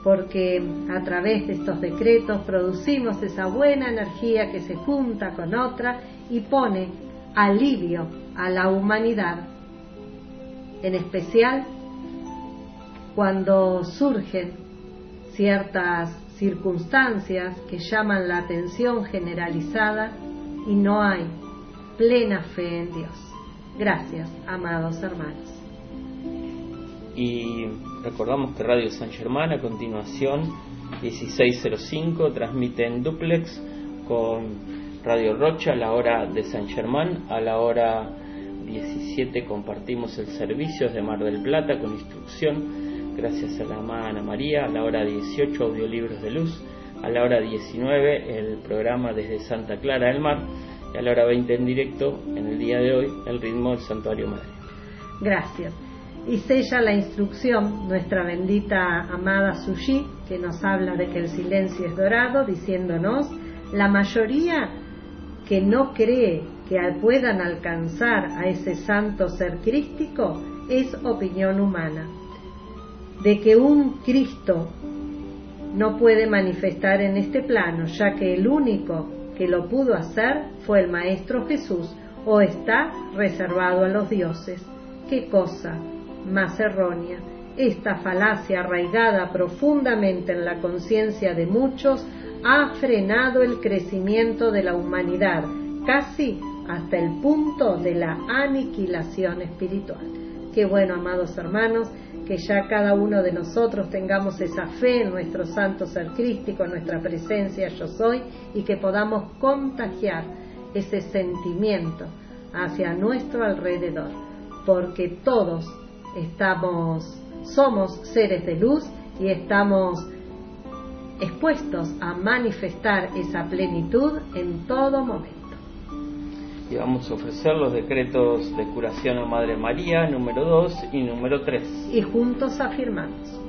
porque 0.06 0.62
a 0.88 1.02
través 1.02 1.48
de 1.48 1.54
estos 1.54 1.80
decretos 1.80 2.42
producimos 2.42 3.20
esa 3.24 3.46
buena 3.46 3.88
energía 3.88 4.52
que 4.52 4.60
se 4.60 4.76
junta 4.76 5.30
con 5.30 5.52
otra 5.52 5.98
y 6.30 6.38
pone 6.42 6.90
alivio 7.34 8.06
a 8.36 8.48
la 8.48 8.70
humanidad, 8.70 9.48
en 10.80 10.94
especial 10.94 11.64
cuando 13.16 13.82
surgen 13.82 14.52
ciertas 15.32 16.16
circunstancias 16.36 17.56
que 17.68 17.80
llaman 17.80 18.28
la 18.28 18.38
atención 18.38 19.06
generalizada 19.06 20.12
y 20.68 20.74
no 20.76 21.02
hay 21.02 21.26
plena 21.98 22.42
fe 22.54 22.82
en 22.82 22.92
Dios. 22.92 23.34
Gracias, 23.76 24.30
amados 24.46 25.02
hermanos. 25.02 25.52
Y 27.16 27.66
recordamos 28.06 28.56
que 28.56 28.62
Radio 28.62 28.88
San 28.90 29.10
Germán 29.10 29.50
a 29.50 29.60
continuación 29.60 30.42
1605 31.02 32.30
transmite 32.30 32.86
en 32.86 33.02
duplex 33.02 33.60
con 34.06 35.02
Radio 35.02 35.34
Rocha 35.34 35.72
a 35.72 35.76
la 35.76 35.90
hora 35.90 36.24
de 36.24 36.44
San 36.44 36.68
Germán, 36.68 37.24
a 37.28 37.40
la 37.40 37.58
hora 37.58 38.08
17 38.64 39.44
compartimos 39.44 40.16
el 40.18 40.28
servicio 40.28 40.88
de 40.88 41.02
Mar 41.02 41.18
del 41.18 41.42
Plata 41.42 41.80
con 41.80 41.94
instrucción. 41.94 43.16
Gracias 43.16 43.58
a 43.58 43.64
la 43.64 43.78
amada 43.78 44.10
Ana 44.10 44.22
María, 44.22 44.66
a 44.66 44.68
la 44.68 44.84
hora 44.84 45.04
18 45.04 45.64
audiolibros 45.64 46.22
de 46.22 46.30
luz, 46.30 46.62
a 47.02 47.08
la 47.08 47.24
hora 47.24 47.40
19 47.40 48.38
el 48.38 48.58
programa 48.58 49.12
desde 49.12 49.40
Santa 49.40 49.78
Clara 49.78 50.12
del 50.12 50.20
Mar. 50.20 50.38
Y 50.94 50.98
a 50.98 51.02
la 51.02 51.10
hora 51.10 51.24
20 51.24 51.54
en 51.54 51.66
directo 51.66 52.20
en 52.36 52.46
el 52.46 52.58
día 52.58 52.78
de 52.78 52.94
hoy 52.94 53.12
el 53.26 53.40
ritmo 53.40 53.70
del 53.70 53.80
Santuario 53.80 54.28
Madre. 54.28 54.46
Gracias. 55.20 55.85
Y 56.28 56.38
sella 56.38 56.80
la 56.80 56.92
instrucción 56.92 57.86
nuestra 57.86 58.24
bendita 58.24 59.02
amada 59.02 59.54
Sushi, 59.54 60.04
que 60.28 60.38
nos 60.38 60.62
habla 60.64 60.96
de 60.96 61.06
que 61.06 61.20
el 61.20 61.28
silencio 61.28 61.86
es 61.86 61.96
dorado, 61.96 62.44
diciéndonos, 62.44 63.30
la 63.72 63.86
mayoría 63.86 64.70
que 65.48 65.60
no 65.60 65.94
cree 65.94 66.42
que 66.68 66.78
puedan 67.00 67.40
alcanzar 67.40 68.26
a 68.38 68.48
ese 68.48 68.74
santo 68.74 69.28
ser 69.28 69.58
crístico 69.58 70.42
es 70.68 70.92
opinión 71.04 71.60
humana. 71.60 72.08
De 73.22 73.38
que 73.40 73.54
un 73.54 73.98
Cristo 74.04 74.68
no 75.74 75.96
puede 75.96 76.26
manifestar 76.26 77.02
en 77.02 77.18
este 77.18 77.42
plano, 77.42 77.86
ya 77.86 78.14
que 78.16 78.34
el 78.34 78.48
único 78.48 79.08
que 79.38 79.46
lo 79.46 79.68
pudo 79.68 79.94
hacer 79.94 80.46
fue 80.66 80.80
el 80.80 80.90
Maestro 80.90 81.46
Jesús, 81.46 81.94
o 82.24 82.40
está 82.40 82.90
reservado 83.14 83.84
a 83.84 83.88
los 83.88 84.10
dioses. 84.10 84.60
¿Qué 85.08 85.28
cosa 85.28 85.78
más 86.26 86.58
errónea? 86.60 87.18
Esta 87.56 87.96
falacia 87.96 88.60
arraigada 88.60 89.32
profundamente 89.32 90.32
en 90.32 90.44
la 90.44 90.60
conciencia 90.60 91.34
de 91.34 91.46
muchos 91.46 92.06
ha 92.44 92.74
frenado 92.74 93.42
el 93.42 93.60
crecimiento 93.60 94.50
de 94.50 94.62
la 94.62 94.74
humanidad, 94.74 95.44
casi 95.86 96.38
hasta 96.68 96.98
el 96.98 97.20
punto 97.22 97.76
de 97.78 97.94
la 97.94 98.18
aniquilación 98.28 99.40
espiritual. 99.40 100.04
Qué 100.54 100.66
bueno, 100.66 100.94
amados 100.94 101.36
hermanos, 101.38 101.88
que 102.26 102.38
ya 102.38 102.66
cada 102.68 102.94
uno 102.94 103.22
de 103.22 103.32
nosotros 103.32 103.88
tengamos 103.88 104.40
esa 104.40 104.66
fe 104.66 105.02
en 105.02 105.10
nuestro 105.10 105.46
santo 105.46 105.86
ser 105.86 106.08
crístico, 106.08 106.64
en 106.64 106.70
nuestra 106.70 107.00
presencia 107.00 107.68
yo 107.68 107.86
soy, 107.86 108.22
y 108.52 108.62
que 108.62 108.76
podamos 108.76 109.32
contagiar 109.38 110.24
ese 110.74 111.00
sentimiento 111.00 112.06
hacia 112.52 112.92
nuestro 112.94 113.44
alrededor, 113.44 114.10
porque 114.64 115.08
todos 115.24 115.66
estamos, 116.16 117.04
somos 117.44 117.94
seres 118.08 118.44
de 118.46 118.56
luz 118.56 118.84
y 119.20 119.28
estamos 119.28 120.06
expuestos 121.20 121.94
a 122.00 122.14
manifestar 122.14 123.10
esa 123.16 123.44
plenitud 123.44 124.18
en 124.34 124.66
todo 124.66 125.04
momento. 125.04 125.36
Y 126.70 126.76
vamos 126.76 127.08
a 127.10 127.14
ofrecer 127.14 127.54
los 127.54 127.72
decretos 127.72 128.56
de 128.56 128.64
curación 128.74 129.18
a 129.18 129.24
Madre 129.24 129.56
María 129.56 130.08
número 130.10 130.44
2 130.44 130.88
y 130.92 131.02
número 131.04 131.42
3. 131.42 131.90
Y 131.92 132.02
juntos 132.02 132.60
afirmamos. 132.60 133.40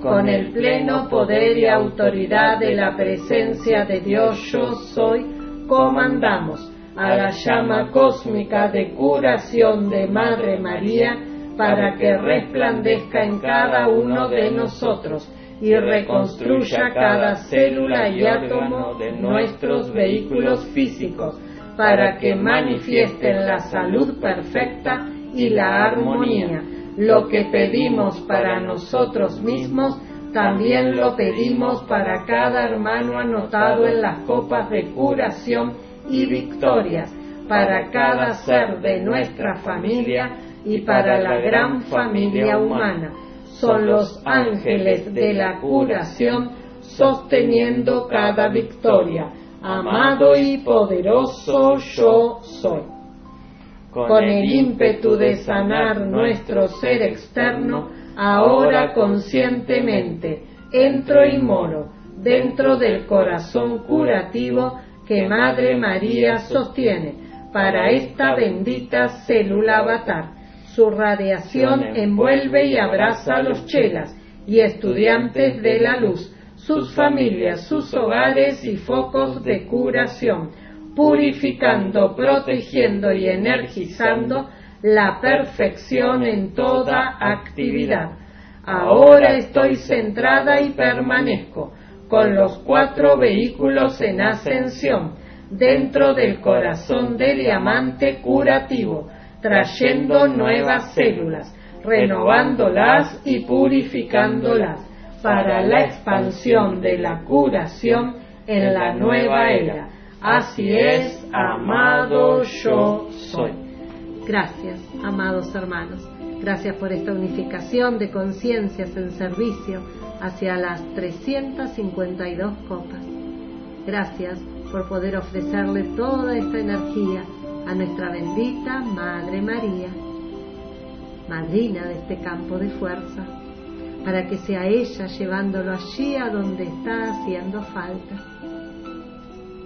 Con 0.00 0.28
el 0.28 0.52
pleno 0.52 1.08
poder 1.10 1.58
y 1.58 1.66
autoridad 1.66 2.58
de 2.58 2.74
la 2.74 2.96
presencia 2.96 3.84
de 3.84 4.00
Dios 4.00 4.38
yo 4.50 4.72
soy, 4.94 5.26
comandamos 5.68 6.72
a 6.96 7.14
la 7.14 7.30
llama 7.32 7.90
cósmica 7.90 8.68
de 8.68 8.94
curación 8.94 9.90
de 9.90 10.06
Madre 10.06 10.58
María 10.58 11.18
para 11.60 11.94
que 11.98 12.16
resplandezca 12.16 13.22
en 13.22 13.38
cada 13.38 13.86
uno 13.86 14.30
de 14.30 14.50
nosotros 14.50 15.30
y 15.60 15.76
reconstruya 15.76 16.88
cada 16.94 17.36
célula 17.36 18.08
y 18.08 18.24
átomo 18.24 18.94
de 18.94 19.12
nuestros 19.12 19.92
vehículos 19.92 20.66
físicos 20.72 21.38
para 21.76 22.16
que 22.16 22.34
manifiesten 22.34 23.46
la 23.46 23.58
salud 23.58 24.18
perfecta 24.22 25.06
y 25.34 25.50
la 25.50 25.84
armonía. 25.84 26.62
Lo 26.96 27.28
que 27.28 27.44
pedimos 27.52 28.18
para 28.22 28.58
nosotros 28.60 29.42
mismos, 29.42 30.00
también 30.32 30.96
lo 30.96 31.14
pedimos 31.14 31.82
para 31.82 32.24
cada 32.24 32.70
hermano 32.70 33.18
anotado 33.18 33.86
en 33.86 34.00
las 34.00 34.20
copas 34.20 34.70
de 34.70 34.86
curación 34.94 35.74
y 36.08 36.24
victorias, 36.24 37.14
para 37.46 37.90
cada 37.90 38.32
ser 38.32 38.80
de 38.80 39.02
nuestra 39.02 39.56
familia 39.56 40.38
y 40.64 40.80
para 40.82 41.20
la 41.20 41.36
gran 41.36 41.82
familia 41.82 42.58
humana. 42.58 43.12
Son 43.44 43.86
los 43.86 44.22
ángeles 44.24 45.12
de 45.12 45.34
la 45.34 45.60
curación 45.60 46.50
sosteniendo 46.80 48.08
cada 48.08 48.48
victoria 48.48 49.30
amado 49.62 50.34
y 50.36 50.58
poderoso 50.58 51.76
yo 51.76 52.40
soy. 52.42 52.82
Con 53.90 54.24
el 54.24 54.44
ímpetu 54.44 55.16
de 55.16 55.36
sanar 55.36 56.06
nuestro 56.06 56.68
ser 56.68 57.02
externo, 57.02 57.90
ahora 58.16 58.92
conscientemente 58.94 60.44
entro 60.72 61.26
y 61.26 61.38
moro 61.38 61.88
dentro 62.16 62.76
del 62.76 63.06
corazón 63.06 63.78
curativo 63.78 64.78
que 65.06 65.28
Madre 65.28 65.76
María 65.76 66.38
sostiene 66.38 67.14
para 67.52 67.90
esta 67.90 68.36
bendita 68.36 69.08
célula 69.26 69.78
avatar. 69.78 70.39
Su 70.74 70.90
radiación 70.90 71.96
envuelve 71.96 72.66
y 72.66 72.78
abraza 72.78 73.36
a 73.36 73.42
los 73.42 73.66
chelas 73.66 74.16
y 74.46 74.60
estudiantes 74.60 75.60
de 75.62 75.80
la 75.80 75.96
luz 75.96 76.34
sus 76.54 76.94
familias, 76.94 77.66
sus 77.66 77.92
hogares 77.94 78.64
y 78.64 78.76
focos 78.76 79.42
de 79.42 79.66
curación, 79.66 80.50
purificando, 80.94 82.14
protegiendo 82.14 83.12
y 83.12 83.28
energizando 83.28 84.50
la 84.82 85.18
perfección 85.20 86.24
en 86.24 86.54
toda 86.54 87.16
actividad. 87.18 88.10
Ahora 88.64 89.36
estoy 89.36 89.76
centrada 89.76 90.60
y 90.60 90.70
permanezco 90.70 91.72
con 92.08 92.34
los 92.34 92.58
cuatro 92.58 93.16
vehículos 93.16 94.00
en 94.00 94.20
ascensión 94.20 95.14
dentro 95.50 96.14
del 96.14 96.40
corazón 96.40 97.16
de 97.16 97.34
diamante 97.36 98.20
curativo, 98.20 99.08
trayendo 99.40 100.28
nuevas 100.28 100.94
células, 100.94 101.54
renovándolas 101.84 103.20
y 103.24 103.40
purificándolas 103.40 104.80
para 105.22 105.62
la 105.62 105.84
expansión 105.84 106.80
de 106.80 106.98
la 106.98 107.22
curación 107.24 108.16
en 108.46 108.74
la 108.74 108.94
nueva 108.94 109.50
era. 109.50 109.88
Así 110.20 110.70
es, 110.70 111.26
amado 111.32 112.42
yo 112.42 113.08
soy. 113.10 113.52
Gracias, 114.26 114.80
amados 115.02 115.54
hermanos. 115.54 116.06
Gracias 116.40 116.76
por 116.76 116.92
esta 116.92 117.12
unificación 117.12 117.98
de 117.98 118.10
conciencias 118.10 118.96
en 118.96 119.10
servicio 119.12 119.82
hacia 120.20 120.56
las 120.56 120.82
352 120.94 122.52
copas. 122.68 123.00
Gracias 123.86 124.38
por 124.70 124.88
poder 124.88 125.16
ofrecerle 125.16 125.82
toda 125.96 126.36
esta 126.36 126.58
energía 126.58 127.24
a 127.66 127.74
nuestra 127.74 128.10
bendita 128.10 128.80
Madre 128.80 129.40
María, 129.42 129.88
madrina 131.28 131.84
de 131.84 131.94
este 131.94 132.20
campo 132.20 132.58
de 132.58 132.70
fuerza, 132.70 133.24
para 134.04 134.26
que 134.28 134.38
sea 134.38 134.66
ella 134.66 135.06
llevándolo 135.06 135.72
allí 135.72 136.16
a 136.16 136.30
donde 136.30 136.64
está 136.64 137.12
haciendo 137.12 137.62
falta. 137.62 138.24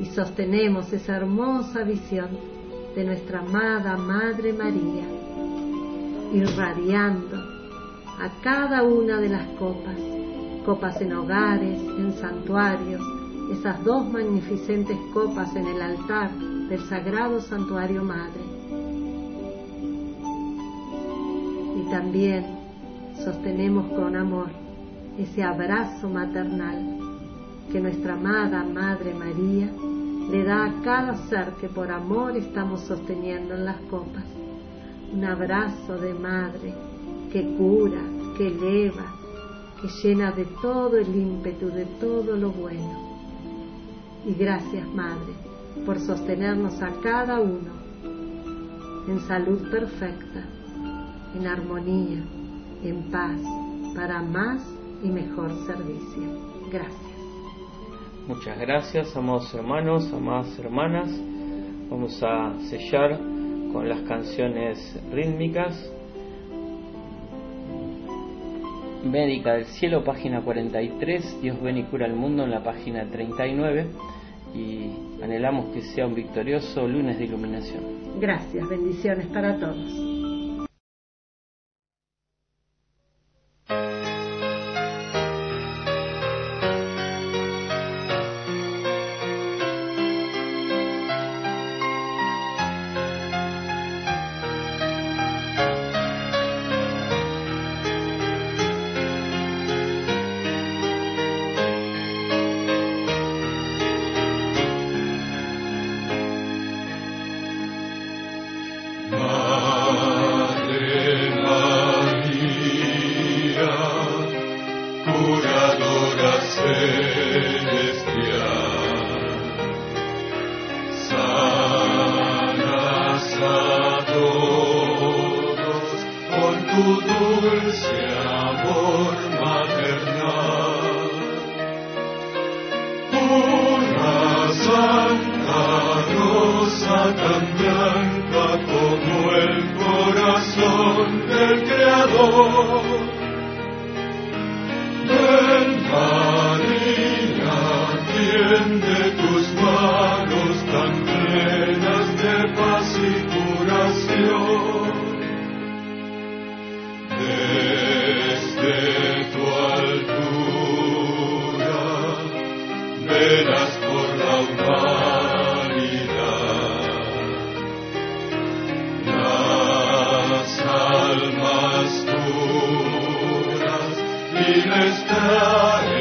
Y 0.00 0.06
sostenemos 0.06 0.92
esa 0.92 1.16
hermosa 1.16 1.84
visión 1.84 2.28
de 2.94 3.04
nuestra 3.04 3.40
amada 3.40 3.96
Madre 3.96 4.52
María, 4.52 5.04
irradiando 6.32 7.36
a 8.18 8.30
cada 8.42 8.82
una 8.82 9.20
de 9.20 9.28
las 9.28 9.46
copas, 9.58 9.98
copas 10.66 11.00
en 11.00 11.12
hogares, 11.12 11.80
en 11.80 12.12
santuarios, 12.14 13.02
esas 13.52 13.82
dos 13.84 14.10
magnificentes 14.10 14.96
copas 15.12 15.54
en 15.54 15.66
el 15.66 15.80
altar 15.80 16.30
del 16.68 16.80
Sagrado 16.88 17.40
Santuario 17.40 18.02
Madre. 18.02 18.42
Y 21.76 21.90
también 21.90 22.44
sostenemos 23.24 23.86
con 23.92 24.16
amor 24.16 24.48
ese 25.18 25.42
abrazo 25.42 26.08
maternal 26.08 26.98
que 27.70 27.80
nuestra 27.80 28.14
amada 28.14 28.64
Madre 28.64 29.14
María 29.14 29.70
le 30.30 30.42
da 30.44 30.64
a 30.64 30.82
cada 30.82 31.16
ser 31.28 31.52
que 31.60 31.68
por 31.68 31.90
amor 31.90 32.36
estamos 32.36 32.80
sosteniendo 32.80 33.54
en 33.54 33.64
las 33.66 33.76
copas. 33.90 34.24
Un 35.12 35.24
abrazo 35.24 35.98
de 35.98 36.14
madre 36.14 36.74
que 37.30 37.42
cura, 37.56 38.00
que 38.36 38.48
eleva, 38.48 39.14
que 39.80 39.88
llena 40.02 40.32
de 40.32 40.44
todo 40.62 40.96
el 40.96 41.14
ímpetu, 41.14 41.68
de 41.68 41.84
todo 42.00 42.36
lo 42.36 42.50
bueno. 42.50 43.14
Y 44.26 44.32
gracias, 44.32 44.88
Madre, 44.94 45.34
por 45.84 46.00
sostenernos 46.00 46.80
a 46.82 46.90
cada 47.02 47.40
uno 47.40 47.72
en 49.06 49.20
salud 49.20 49.70
perfecta, 49.70 50.44
en 51.34 51.46
armonía, 51.46 52.22
en 52.82 53.10
paz, 53.10 53.40
para 53.94 54.22
más 54.22 54.62
y 55.02 55.08
mejor 55.08 55.50
servicio. 55.66 56.22
Gracias. 56.72 57.14
Muchas 58.26 58.58
gracias, 58.58 59.14
amados 59.16 59.54
hermanos, 59.54 60.10
amadas 60.12 60.58
hermanas. 60.58 61.10
Vamos 61.90 62.22
a 62.22 62.58
sellar 62.70 63.18
con 63.72 63.88
las 63.88 64.00
canciones 64.02 64.98
rítmicas. 65.12 65.90
Médica 69.04 69.52
del 69.52 69.66
Cielo, 69.66 70.02
página 70.02 70.40
43, 70.40 71.42
Dios 71.42 71.60
ven 71.60 71.76
y 71.76 71.84
cura 71.84 72.06
el 72.06 72.14
mundo 72.14 72.44
en 72.44 72.50
la 72.50 72.64
página 72.64 73.04
39 73.10 73.90
y 74.54 75.22
anhelamos 75.22 75.74
que 75.74 75.82
sea 75.82 76.06
un 76.06 76.14
victorioso 76.14 76.86
lunes 76.86 77.18
de 77.18 77.24
iluminación. 77.24 77.82
Gracias, 78.20 78.68
bendiciones 78.68 79.26
para 79.26 79.58
todos. 79.58 80.13
Tiempo 174.44 175.93